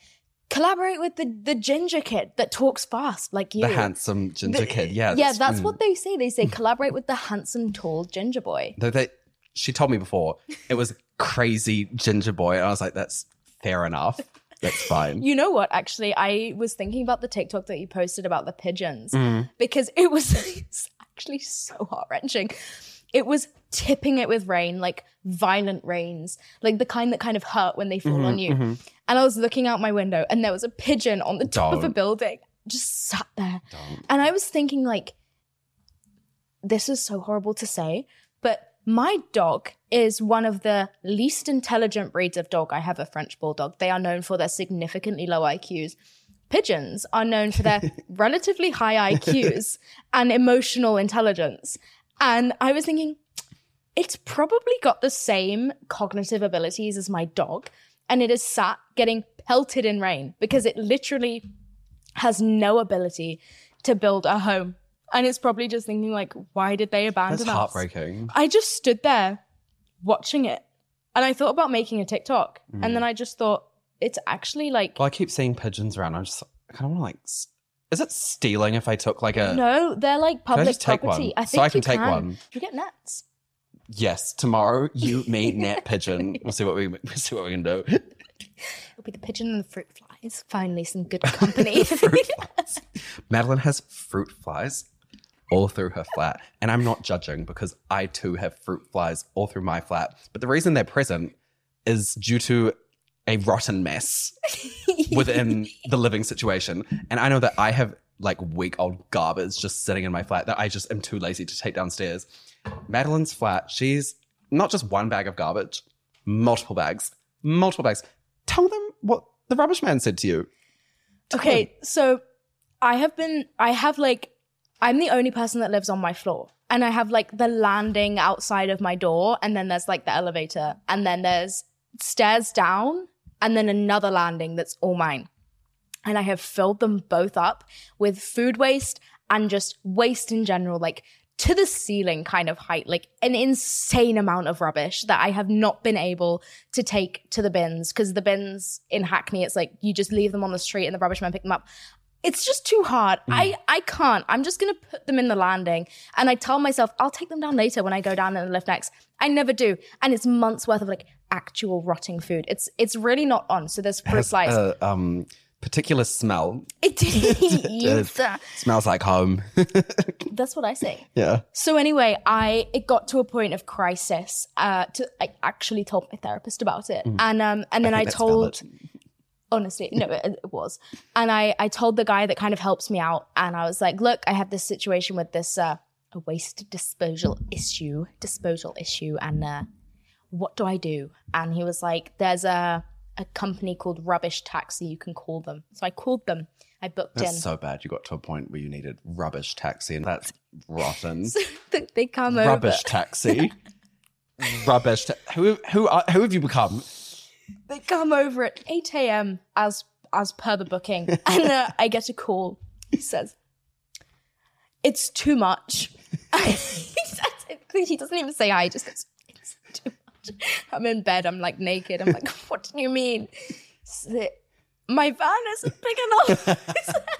collaborate 0.49 0.99
with 0.99 1.15
the 1.15 1.25
the 1.43 1.55
ginger 1.55 2.01
kid 2.01 2.31
that 2.37 2.51
talks 2.51 2.85
fast 2.85 3.33
like 3.33 3.55
you. 3.55 3.61
The 3.61 3.73
handsome 3.73 4.33
ginger 4.33 4.65
kid. 4.65 4.91
Yeah. 4.91 5.15
yeah, 5.17 5.33
that's 5.33 5.59
mm. 5.59 5.63
what 5.63 5.79
they 5.79 5.95
say. 5.95 6.17
They 6.17 6.29
say 6.29 6.45
collaborate 6.45 6.93
with 6.93 7.07
the 7.07 7.15
handsome, 7.15 7.73
tall 7.73 8.05
ginger 8.05 8.41
boy. 8.41 8.75
Though 8.77 8.89
they, 8.89 9.09
she 9.53 9.73
told 9.73 9.91
me 9.91 9.97
before 9.97 10.37
it 10.69 10.75
was 10.75 10.93
crazy 11.19 11.85
ginger 11.95 12.31
boy, 12.33 12.55
and 12.55 12.65
I 12.65 12.69
was 12.69 12.81
like, 12.81 12.93
that's 12.93 13.25
fair 13.63 13.85
enough. 13.85 14.19
That's 14.61 14.81
fine. 14.83 15.21
You 15.21 15.35
know 15.35 15.51
what? 15.51 15.69
Actually, 15.71 16.15
I 16.15 16.53
was 16.57 16.73
thinking 16.73 17.03
about 17.03 17.21
the 17.21 17.27
TikTok 17.27 17.67
that 17.67 17.77
you 17.77 17.87
posted 17.87 18.25
about 18.25 18.45
the 18.45 18.53
pigeons 18.53 19.11
Mm. 19.11 19.49
because 19.59 19.89
it 19.95 20.09
was 20.09 20.33
it's 20.57 20.89
actually 21.01 21.39
so 21.39 21.85
heart 21.85 22.07
wrenching. 22.09 22.49
It 23.13 23.25
was 23.25 23.47
tipping 23.71 24.17
it 24.17 24.27
with 24.27 24.47
rain, 24.47 24.79
like 24.79 25.03
violent 25.25 25.83
rains, 25.85 26.37
like 26.63 26.77
the 26.79 26.85
kind 26.85 27.13
that 27.13 27.19
kind 27.19 27.37
of 27.37 27.43
hurt 27.43 27.77
when 27.77 27.89
they 27.89 27.99
fall 27.99 28.13
Mm-hmm, 28.13 28.25
on 28.25 28.39
you. 28.39 28.77
And 29.07 29.17
I 29.17 29.23
was 29.23 29.37
looking 29.37 29.67
out 29.67 29.79
my 29.79 29.91
window, 29.91 30.25
and 30.29 30.43
there 30.43 30.51
was 30.51 30.63
a 30.63 30.69
pigeon 30.69 31.21
on 31.21 31.37
the 31.37 31.47
top 31.47 31.73
of 31.73 31.83
a 31.83 31.89
building, 31.89 32.39
just 32.67 33.07
sat 33.07 33.27
there. 33.37 33.61
Don't. 33.71 34.05
And 34.09 34.21
I 34.21 34.31
was 34.31 34.43
thinking, 34.45 34.83
like, 34.83 35.13
this 36.61 36.89
is 36.89 37.03
so 37.03 37.19
horrible 37.19 37.53
to 37.55 37.65
say, 37.65 38.05
but 38.41 38.73
my 38.85 39.17
dog 39.31 39.71
is 39.91 40.21
one 40.21 40.45
of 40.45 40.61
the 40.61 40.89
least 41.03 41.47
intelligent 41.47 42.11
breeds 42.11 42.37
of 42.37 42.49
dog. 42.49 42.73
I 42.73 42.79
have 42.79 42.99
a 42.99 43.05
French 43.05 43.39
bulldog. 43.39 43.79
They 43.79 43.89
are 43.89 43.99
known 43.99 44.21
for 44.21 44.37
their 44.37 44.49
significantly 44.49 45.25
low 45.27 45.41
IQs. 45.41 45.95
Pigeons 46.49 47.05
are 47.13 47.25
known 47.25 47.51
for 47.51 47.63
their 47.63 47.81
relatively 48.09 48.71
high 48.71 49.13
IQs 49.13 49.77
and 50.13 50.31
emotional 50.31 50.97
intelligence. 50.97 51.77
And 52.19 52.53
I 52.59 52.71
was 52.71 52.85
thinking, 52.85 53.17
it's 53.95 54.15
probably 54.15 54.73
got 54.81 55.01
the 55.01 55.09
same 55.09 55.73
cognitive 55.87 56.41
abilities 56.41 56.97
as 56.97 57.09
my 57.09 57.25
dog. 57.25 57.69
And 58.09 58.21
it 58.23 58.31
is 58.31 58.41
sat 58.43 58.79
getting 58.95 59.23
pelted 59.47 59.85
in 59.85 59.99
rain 59.99 60.33
because 60.39 60.65
it 60.65 60.77
literally 60.77 61.51
has 62.13 62.41
no 62.41 62.79
ability 62.79 63.39
to 63.83 63.95
build 63.95 64.25
a 64.25 64.39
home. 64.39 64.75
And 65.13 65.25
it's 65.25 65.37
probably 65.39 65.67
just 65.67 65.85
thinking, 65.85 66.11
like, 66.11 66.33
why 66.53 66.75
did 66.75 66.91
they 66.91 67.07
abandon 67.07 67.37
That's 67.37 67.49
us? 67.49 67.55
heartbreaking. 67.55 68.29
I 68.35 68.47
just 68.47 68.73
stood 68.73 69.03
there 69.03 69.39
watching 70.03 70.45
it. 70.45 70.61
And 71.15 71.23
I 71.25 71.33
thought 71.33 71.49
about 71.51 71.71
making 71.71 72.01
a 72.01 72.05
TikTok. 72.05 72.59
Mm. 72.73 72.85
And 72.85 72.95
then 72.95 73.03
I 73.03 73.13
just 73.13 73.37
thought, 73.37 73.63
it's 73.99 74.19
actually 74.27 74.69
like, 74.69 74.99
Well, 74.99 75.05
I 75.07 75.09
keep 75.09 75.31
seeing 75.31 75.55
pigeons 75.55 75.97
around. 75.97 76.15
I 76.15 76.21
just 76.23 76.43
I 76.69 76.73
kind 76.73 76.85
of 76.85 76.91
want 76.91 76.99
to 76.99 77.03
like. 77.03 77.17
Is 77.89 78.01
it 78.01 78.11
stealing 78.11 78.73
if 78.75 78.87
I 78.87 78.95
took 78.97 79.21
like 79.21 79.37
a? 79.37 79.53
no, 79.55 79.95
they're 79.97 80.19
like 80.19 80.43
Can 80.45 80.53
I 80.53 80.57
public 80.57 80.77
take 80.77 81.01
property. 81.01 81.23
one? 81.27 81.33
I 81.37 81.45
So 81.45 81.51
think 81.51 81.63
I 81.63 81.69
can 81.69 81.77
you 81.77 81.81
take 81.81 81.99
can. 81.99 82.09
one. 82.11 82.37
You 82.51 82.61
get 82.61 82.73
nets. 82.73 83.23
Yes, 83.89 84.34
tomorrow 84.34 84.89
you, 84.94 85.24
me, 85.27 85.51
net 85.51 85.86
pigeon. 85.86 86.38
We'll 86.44 86.51
see 86.51 86.65
what 86.65 86.75
we 86.75 86.88
we'll 86.88 87.00
see 87.15 87.36
what 87.36 87.46
we 87.46 87.51
can 87.51 87.63
do. 87.63 87.84
It'll 87.88 89.03
be 89.03 89.12
the 89.12 89.20
pigeon 89.20 89.48
and 89.48 89.63
the 89.63 89.67
fruit 89.67 89.88
flies. 89.94 90.44
Finally, 90.48 90.84
some 90.84 91.03
good 91.03 91.22
company. 91.22 91.84
fruit 91.86 92.27
flies. 92.36 92.82
Madeline 93.29 93.60
has 93.60 93.82
fruit 93.89 94.32
flies 94.32 94.86
all 95.51 95.70
through 95.70 95.91
her 95.91 96.03
flat, 96.15 96.41
and 96.62 96.70
I'm 96.70 96.84
not 96.84 97.03
judging 97.03 97.46
because 97.46 97.75
I 97.89 98.08
too 98.08 98.36
have 98.36 98.58
fruit 98.60 98.86
flies 98.91 99.25
all 99.36 99.48
through 99.48 99.62
my 99.62 99.79
flat. 99.79 100.15
But 100.34 100.41
the 100.41 100.48
reason 100.48 100.74
they're 100.74 100.84
present 100.84 101.36
is 101.86 102.13
due 102.15 102.39
to 102.39 102.74
a 103.27 103.38
rotten 103.38 103.84
mess 103.84 104.34
within 105.15 105.67
the 105.89 105.98
living 105.98 106.25
situation, 106.25 106.84
and 107.10 107.20
I 107.20 107.29
know 107.29 107.39
that 107.39 107.53
I 107.58 107.72
have 107.72 107.96
like 108.19 108.41
week 108.41 108.75
old 108.79 109.09
garbage 109.12 109.59
just 109.59 109.86
sitting 109.86 110.03
in 110.03 110.12
my 110.12 110.24
flat 110.24 110.47
that 110.47 110.59
I 110.59 110.67
just 110.67 110.91
am 110.91 111.01
too 111.01 111.19
lazy 111.19 111.45
to 111.45 111.57
take 111.57 111.75
downstairs. 111.75 112.27
Madeline's 112.88 113.33
flat, 113.33 113.69
she's 113.69 114.15
not 114.51 114.71
just 114.71 114.89
one 114.89 115.09
bag 115.09 115.27
of 115.27 115.36
garbage, 115.36 115.83
multiple 116.25 116.75
bags, 116.75 117.12
multiple 117.43 117.83
bags. 117.83 118.03
Tell 118.45 118.67
them 118.67 118.89
what 119.01 119.24
the 119.50 119.55
rubbish 119.55 119.83
man 119.83 120.00
said 120.00 120.17
to 120.19 120.27
you. 120.27 120.47
Okay, 121.33 121.74
so 121.83 122.21
I 122.81 122.95
have 122.95 123.15
been, 123.15 123.45
I 123.59 123.71
have 123.71 123.97
like, 123.97 124.31
I'm 124.81 125.00
the 125.00 125.09
only 125.09 125.31
person 125.31 125.62
that 125.62 125.71
lives 125.71 125.89
on 125.89 126.00
my 126.00 126.13
floor. 126.13 126.50
And 126.69 126.83
I 126.83 126.89
have 126.89 127.09
like 127.09 127.36
the 127.38 127.47
landing 127.47 128.19
outside 128.19 128.69
of 128.69 128.81
my 128.81 128.95
door, 128.95 129.38
and 129.41 129.55
then 129.55 129.69
there's 129.69 129.88
like 129.88 130.05
the 130.05 130.13
elevator, 130.13 130.75
and 130.89 131.05
then 131.05 131.21
there's 131.21 131.63
stairs 132.01 132.51
down, 132.51 133.07
and 133.41 133.55
then 133.55 133.69
another 133.69 134.12
landing 134.12 134.55
that's 134.55 134.77
all 134.81 134.95
mine. 134.95 135.29
And 136.05 136.17
I 136.17 136.21
have 136.21 136.39
filled 136.39 136.79
them 136.79 137.03
both 137.09 137.37
up 137.37 137.63
with 137.99 138.19
food 138.19 138.57
waste 138.57 138.99
and 139.29 139.49
just 139.49 139.77
waste 139.83 140.31
in 140.31 140.45
general, 140.45 140.79
like 140.79 141.03
to 141.37 141.53
the 141.53 141.65
ceiling 141.65 142.23
kind 142.23 142.49
of 142.49 142.57
height, 142.57 142.87
like 142.87 143.07
an 143.21 143.35
insane 143.35 144.17
amount 144.17 144.47
of 144.47 144.59
rubbish 144.59 145.03
that 145.03 145.21
I 145.21 145.29
have 145.29 145.49
not 145.49 145.83
been 145.83 145.97
able 145.97 146.41
to 146.73 146.81
take 146.81 147.29
to 147.31 147.41
the 147.41 147.49
bins 147.49 147.93
because 147.93 148.13
the 148.13 148.21
bins 148.21 148.81
in 148.89 149.03
Hackney, 149.03 149.43
it's 149.43 149.55
like 149.55 149.71
you 149.81 149.93
just 149.93 150.11
leave 150.11 150.31
them 150.31 150.43
on 150.43 150.51
the 150.51 150.59
street 150.59 150.87
and 150.87 150.95
the 150.95 150.99
rubbish 150.99 151.21
men 151.21 151.31
pick 151.31 151.43
them 151.43 151.51
up. 151.51 151.67
It's 152.23 152.43
just 152.43 152.65
too 152.65 152.81
hard. 152.83 153.19
I 153.29 153.55
I 153.67 153.81
can't. 153.81 154.25
I'm 154.27 154.43
just 154.43 154.59
gonna 154.59 154.73
put 154.73 155.05
them 155.05 155.19
in 155.19 155.27
the 155.27 155.35
landing, 155.35 155.87
and 156.17 156.29
I 156.29 156.35
tell 156.35 156.57
myself 156.57 156.89
I'll 156.99 157.11
take 157.11 157.29
them 157.29 157.39
down 157.39 157.55
later 157.55 157.83
when 157.83 157.93
I 157.93 158.01
go 158.01 158.15
down 158.15 158.35
in 158.35 158.43
the 158.43 158.51
lift 158.51 158.67
next. 158.67 158.91
I 159.19 159.27
never 159.27 159.53
do, 159.53 159.77
and 160.01 160.13
it's 160.13 160.25
months 160.25 160.67
worth 160.67 160.81
of 160.81 160.87
like 160.87 161.05
actual 161.29 161.83
rotting 161.83 162.19
food. 162.19 162.45
It's 162.47 162.69
it's 162.79 162.95
really 162.95 163.25
not 163.25 163.45
on. 163.49 163.67
So 163.67 163.83
there's 163.83 164.01
fruit 164.01 164.15
has 164.15 164.29
flies. 164.31 164.55
a 164.55 164.85
um, 164.85 165.27
particular 165.61 166.03
smell. 166.03 166.65
it 166.81 167.01
is. 167.03 168.11
Smells 168.57 168.85
like 168.85 169.03
home. 169.03 169.41
That's 170.31 170.55
what 170.55 170.65
I 170.65 170.73
say. 170.73 171.07
yeah. 171.15 171.41
So 171.53 171.77
anyway, 171.77 172.17
I 172.25 172.67
it 172.73 172.87
got 172.87 173.07
to 173.09 173.19
a 173.19 173.23
point 173.23 173.53
of 173.53 173.65
crisis. 173.65 174.47
Uh, 174.57 174.85
to 174.93 175.09
I 175.21 175.29
actually 175.43 175.83
told 175.83 176.07
my 176.11 176.17
therapist 176.21 176.61
about 176.61 176.89
it, 176.89 177.05
and 177.19 177.41
um, 177.41 177.65
and 177.71 177.83
then 177.83 177.93
I, 177.93 178.01
Mm. 178.01 178.05
that's 178.05 178.15
told. 178.15 178.57
valid. 178.59 178.79
Honestly, 179.49 179.87
no, 179.93 180.07
it, 180.07 180.25
it 180.43 180.51
was, 180.51 180.77
and 181.15 181.31
I 181.31 181.55
I 181.57 181.69
told 181.69 181.95
the 181.95 182.03
guy 182.03 182.25
that 182.25 182.35
kind 182.35 182.53
of 182.53 182.59
helps 182.59 182.89
me 182.89 182.99
out, 182.99 183.29
and 183.37 183.55
I 183.55 183.63
was 183.65 183.79
like, 183.79 184.01
look, 184.01 184.19
I 184.27 184.33
have 184.33 184.49
this 184.49 184.63
situation 184.65 185.15
with 185.15 185.31
this 185.31 185.57
uh, 185.57 185.77
a 186.11 186.19
waste 186.19 186.69
disposal 186.69 187.37
issue, 187.49 188.05
disposal 188.19 188.75
issue, 188.77 189.15
and 189.21 189.45
uh, 189.45 189.63
what 190.31 190.57
do 190.57 190.65
I 190.65 190.75
do? 190.75 191.11
And 191.33 191.53
he 191.53 191.63
was 191.63 191.81
like, 191.81 192.11
there's 192.17 192.43
a 192.43 192.83
a 193.17 193.25
company 193.25 193.75
called 193.75 194.05
Rubbish 194.05 194.43
Taxi. 194.43 194.86
You 194.86 194.97
can 194.97 195.13
call 195.13 195.41
them. 195.41 195.63
So 195.74 195.86
I 195.86 195.91
called 195.91 196.25
them. 196.25 196.47
I 196.81 196.89
booked 196.89 197.17
in. 197.17 197.24
That's 197.24 197.41
so 197.41 197.57
bad. 197.57 197.83
You 197.83 197.89
got 197.89 198.03
to 198.05 198.13
a 198.13 198.19
point 198.19 198.51
where 198.51 198.59
you 198.62 198.69
needed 198.69 199.00
rubbish 199.03 199.55
taxi, 199.55 199.95
and 199.95 200.05
that's 200.05 200.31
rotten. 200.67 201.25
they 201.95 202.05
come 202.05 202.38
over. 202.38 202.47
rubbish 202.50 202.83
taxi. 202.83 203.51
rubbish. 204.67 205.05
Ta- 205.05 205.15
who 205.33 205.57
who 205.71 205.88
are, 205.88 206.03
who 206.12 206.21
have 206.21 206.33
you 206.33 206.39
become? 206.39 206.83
They 207.67 207.79
come 207.79 208.13
over 208.13 208.43
at 208.43 208.63
8 208.67 208.93
a.m. 208.93 209.39
as 209.55 209.86
as 210.13 210.31
per 210.33 210.55
the 210.55 210.65
booking, 210.65 211.09
and 211.25 211.43
uh, 211.45 211.69
I 211.79 211.88
get 211.88 212.09
a 212.09 212.13
call. 212.13 212.59
He 212.91 213.01
says, 213.01 213.36
"It's 214.83 215.09
too 215.09 215.36
much." 215.36 215.91
he, 216.36 216.51
says 216.51 217.19
it- 217.50 217.88
he 217.88 217.97
doesn't 217.97 218.17
even 218.17 218.33
say 218.33 218.50
hi. 218.50 218.65
He 218.65 218.69
just 218.69 218.86
says, 218.86 218.93
"It's 218.93 219.03
too 219.03 219.07
much." 219.07 219.16
I'm 220.72 220.86
in 220.86 221.01
bed. 221.03 221.25
I'm 221.25 221.39
like 221.39 221.60
naked. 221.60 222.01
I'm 222.01 222.12
like, 222.12 222.27
"What 222.50 222.69
do 222.74 222.81
you 222.81 222.89
mean?" 222.89 223.27
My 224.89 225.12
van 225.12 225.29
isn't 225.57 225.75
big 225.81 225.98
enough. 226.07 226.39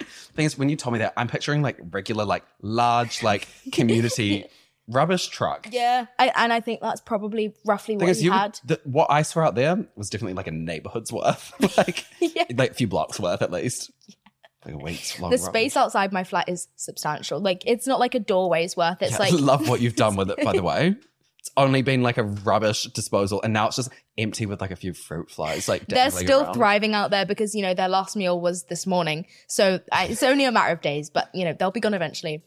Thing 0.34 0.46
is, 0.46 0.56
when 0.56 0.68
you 0.70 0.76
told 0.76 0.94
me 0.94 1.00
that, 1.00 1.12
I'm 1.16 1.28
picturing 1.28 1.60
like 1.60 1.78
regular, 1.90 2.24
like 2.24 2.44
large, 2.62 3.22
like 3.22 3.46
community 3.72 4.46
rubbish 4.90 5.28
truck. 5.28 5.68
yeah, 5.70 6.06
I, 6.18 6.32
and 6.34 6.50
I 6.50 6.60
think 6.60 6.80
that's 6.80 7.02
probably 7.02 7.54
roughly 7.66 7.96
what 7.96 8.00
Thing 8.00 8.08
is, 8.08 8.18
he 8.20 8.24
you 8.26 8.32
had. 8.32 8.58
the, 8.64 8.80
what 8.84 9.08
I 9.10 9.20
saw 9.20 9.40
out 9.40 9.54
there 9.54 9.84
was 9.96 10.08
definitely 10.08 10.32
like 10.32 10.46
a 10.46 10.50
neighborhood's 10.52 11.12
worth, 11.12 11.52
like 11.76 12.06
Yeah. 12.20 12.44
like 12.56 12.70
a 12.70 12.74
few 12.74 12.86
blocks 12.88 13.20
worth 13.20 13.42
at 13.42 13.50
least. 13.50 13.90
Like 14.64 14.74
a 14.74 14.78
week's 14.78 15.20
long. 15.20 15.30
The 15.30 15.36
rubbish. 15.36 15.46
space 15.50 15.76
outside 15.76 16.10
my 16.12 16.24
flat 16.24 16.48
is 16.48 16.68
substantial. 16.76 17.38
Like 17.38 17.62
it's 17.66 17.86
not 17.86 18.00
like 18.00 18.14
a 18.14 18.18
doorway's 18.20 18.78
worth. 18.78 19.02
It's 19.02 19.12
Yeah, 19.12 19.18
like 19.18 19.32
I 19.34 19.36
love 19.36 19.68
what 19.68 19.82
you've 19.82 19.94
done 19.96 20.16
with 20.16 20.30
it, 20.30 20.42
by 20.42 20.52
the 20.54 20.62
way. 20.62 20.96
It's 21.48 21.54
only 21.56 21.80
been 21.80 22.02
like 22.02 22.18
a 22.18 22.24
rubbish 22.24 22.84
disposal, 22.84 23.40
and 23.42 23.54
now 23.54 23.68
it's 23.68 23.76
just 23.76 23.90
empty 24.18 24.44
with 24.44 24.60
like 24.60 24.70
a 24.70 24.76
few 24.76 24.92
fruit 24.92 25.30
flies. 25.30 25.66
Like 25.66 25.86
they're 25.86 26.10
still 26.10 26.42
around. 26.42 26.54
thriving 26.54 26.94
out 26.94 27.10
there 27.10 27.24
because 27.24 27.54
you 27.54 27.62
know 27.62 27.72
their 27.72 27.88
last 27.88 28.16
meal 28.16 28.38
was 28.38 28.64
this 28.64 28.86
morning 28.86 29.24
so 29.46 29.80
I, 29.90 30.06
it's 30.06 30.22
only 30.22 30.44
a 30.44 30.52
matter 30.52 30.72
of 30.72 30.82
days 30.82 31.08
but 31.08 31.30
you 31.32 31.44
know 31.44 31.54
they'll 31.58 31.70
be 31.70 31.80
gone 31.80 31.94
eventually 31.94 32.42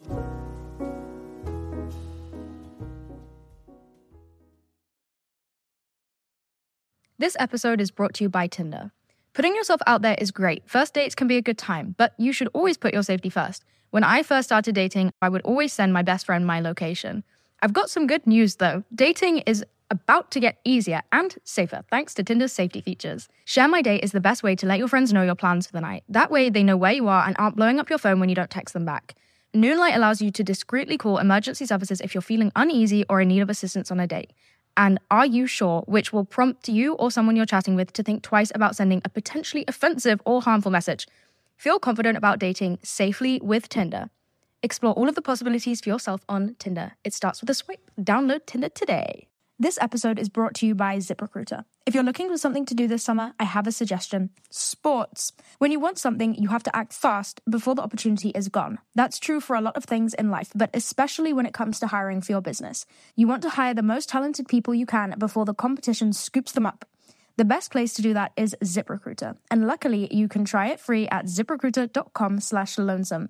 This 7.17 7.37
episode 7.39 7.79
is 7.79 7.91
brought 7.91 8.15
to 8.15 8.23
you 8.23 8.29
by 8.29 8.47
Tinder. 8.47 8.91
Putting 9.33 9.55
yourself 9.55 9.79
out 9.85 10.01
there 10.01 10.15
is 10.17 10.31
great. 10.31 10.63
First 10.67 10.95
dates 10.95 11.13
can 11.13 11.27
be 11.27 11.37
a 11.37 11.41
good 11.41 11.57
time, 11.57 11.93
but 11.99 12.15
you 12.17 12.33
should 12.33 12.49
always 12.51 12.77
put 12.77 12.95
your 12.95 13.03
safety 13.03 13.29
first. 13.29 13.63
When 13.91 14.03
I 14.03 14.23
first 14.23 14.47
started 14.47 14.73
dating, 14.73 15.11
I 15.21 15.29
would 15.29 15.43
always 15.43 15.71
send 15.71 15.93
my 15.93 16.01
best 16.01 16.25
friend 16.25 16.47
my 16.47 16.59
location. 16.59 17.23
I've 17.61 17.73
got 17.73 17.89
some 17.89 18.07
good 18.07 18.25
news 18.25 18.55
though. 18.55 18.83
Dating 18.93 19.39
is 19.39 19.63
about 19.91 20.31
to 20.31 20.39
get 20.39 20.59
easier 20.65 21.01
and 21.11 21.35
safer 21.43 21.83
thanks 21.91 22.13
to 22.15 22.23
Tinder's 22.23 22.53
safety 22.53 22.81
features. 22.81 23.27
Share 23.45 23.67
My 23.67 23.81
Date 23.81 24.03
is 24.03 24.13
the 24.13 24.19
best 24.19 24.41
way 24.41 24.55
to 24.55 24.65
let 24.65 24.79
your 24.79 24.87
friends 24.87 25.13
know 25.13 25.21
your 25.21 25.35
plans 25.35 25.67
for 25.67 25.73
the 25.73 25.81
night. 25.81 26.03
That 26.09 26.31
way, 26.31 26.49
they 26.49 26.63
know 26.63 26.77
where 26.77 26.93
you 26.93 27.07
are 27.07 27.23
and 27.27 27.35
aren't 27.37 27.57
blowing 27.57 27.79
up 27.79 27.89
your 27.89 27.99
phone 27.99 28.19
when 28.19 28.29
you 28.29 28.35
don't 28.35 28.49
text 28.49 28.73
them 28.73 28.85
back. 28.85 29.15
Noonlight 29.53 29.95
allows 29.95 30.21
you 30.21 30.31
to 30.31 30.43
discreetly 30.43 30.97
call 30.97 31.17
emergency 31.17 31.65
services 31.65 32.01
if 32.01 32.15
you're 32.15 32.21
feeling 32.21 32.51
uneasy 32.55 33.05
or 33.09 33.21
in 33.21 33.27
need 33.27 33.41
of 33.41 33.49
assistance 33.49 33.91
on 33.91 33.99
a 33.99 34.07
date. 34.07 34.31
and 34.77 34.97
Are 35.11 35.25
You 35.25 35.45
Sure, 35.45 35.83
which 35.85 36.13
will 36.13 36.23
prompt 36.23 36.69
you 36.69 36.93
or 36.93 37.11
someone 37.11 37.35
you're 37.35 37.45
chatting 37.45 37.75
with 37.75 37.91
to 37.93 38.01
think 38.01 38.23
twice 38.23 38.51
about 38.55 38.77
sending 38.77 39.01
a 39.03 39.09
potentially 39.09 39.65
offensive 39.67 40.21
or 40.25 40.41
harmful 40.41 40.71
message. 40.71 41.05
Feel 41.57 41.77
confident 41.77 42.17
about 42.17 42.39
dating 42.39 42.79
safely 42.81 43.39
with 43.43 43.67
Tinder. 43.67 44.09
Explore 44.63 44.93
all 44.93 45.09
of 45.09 45.15
the 45.15 45.23
possibilities 45.23 45.81
for 45.81 45.89
yourself 45.89 46.23
on 46.29 46.55
Tinder. 46.59 46.91
It 47.03 47.15
starts 47.15 47.41
with 47.41 47.49
a 47.49 47.55
swipe. 47.55 47.89
Download 47.99 48.45
Tinder 48.45 48.69
today. 48.69 49.27
This 49.57 49.79
episode 49.81 50.19
is 50.19 50.29
brought 50.29 50.53
to 50.55 50.67
you 50.67 50.75
by 50.75 50.97
ZipRecruiter. 50.97 51.65
If 51.87 51.95
you're 51.95 52.03
looking 52.03 52.29
for 52.29 52.37
something 52.37 52.67
to 52.67 52.75
do 52.75 52.87
this 52.87 53.03
summer, 53.03 53.33
I 53.39 53.45
have 53.45 53.65
a 53.65 53.71
suggestion 53.71 54.29
sports. 54.51 55.33
When 55.57 55.71
you 55.71 55.79
want 55.79 55.97
something, 55.97 56.35
you 56.35 56.49
have 56.49 56.61
to 56.63 56.75
act 56.75 56.93
fast 56.93 57.41
before 57.49 57.73
the 57.73 57.81
opportunity 57.81 58.29
is 58.29 58.49
gone. 58.49 58.77
That's 58.93 59.17
true 59.17 59.39
for 59.39 59.55
a 59.55 59.61
lot 59.61 59.77
of 59.77 59.85
things 59.85 60.13
in 60.13 60.29
life, 60.29 60.51
but 60.53 60.69
especially 60.75 61.33
when 61.33 61.47
it 61.47 61.55
comes 61.55 61.79
to 61.79 61.87
hiring 61.87 62.21
for 62.21 62.31
your 62.31 62.41
business. 62.41 62.85
You 63.15 63.27
want 63.27 63.41
to 63.41 63.49
hire 63.49 63.73
the 63.73 63.81
most 63.81 64.09
talented 64.09 64.47
people 64.47 64.75
you 64.75 64.85
can 64.85 65.15
before 65.17 65.45
the 65.45 65.55
competition 65.55 66.13
scoops 66.13 66.51
them 66.51 66.67
up. 66.67 66.85
The 67.37 67.45
best 67.45 67.71
place 67.71 67.95
to 67.95 68.03
do 68.03 68.13
that 68.13 68.31
is 68.37 68.55
ZipRecruiter, 68.63 69.37
and 69.49 69.65
luckily 69.65 70.07
you 70.13 70.27
can 70.27 70.45
try 70.45 70.67
it 70.67 70.79
free 70.79 71.07
at 71.07 71.25
ziprecruiter.com/lonesome. 71.25 73.29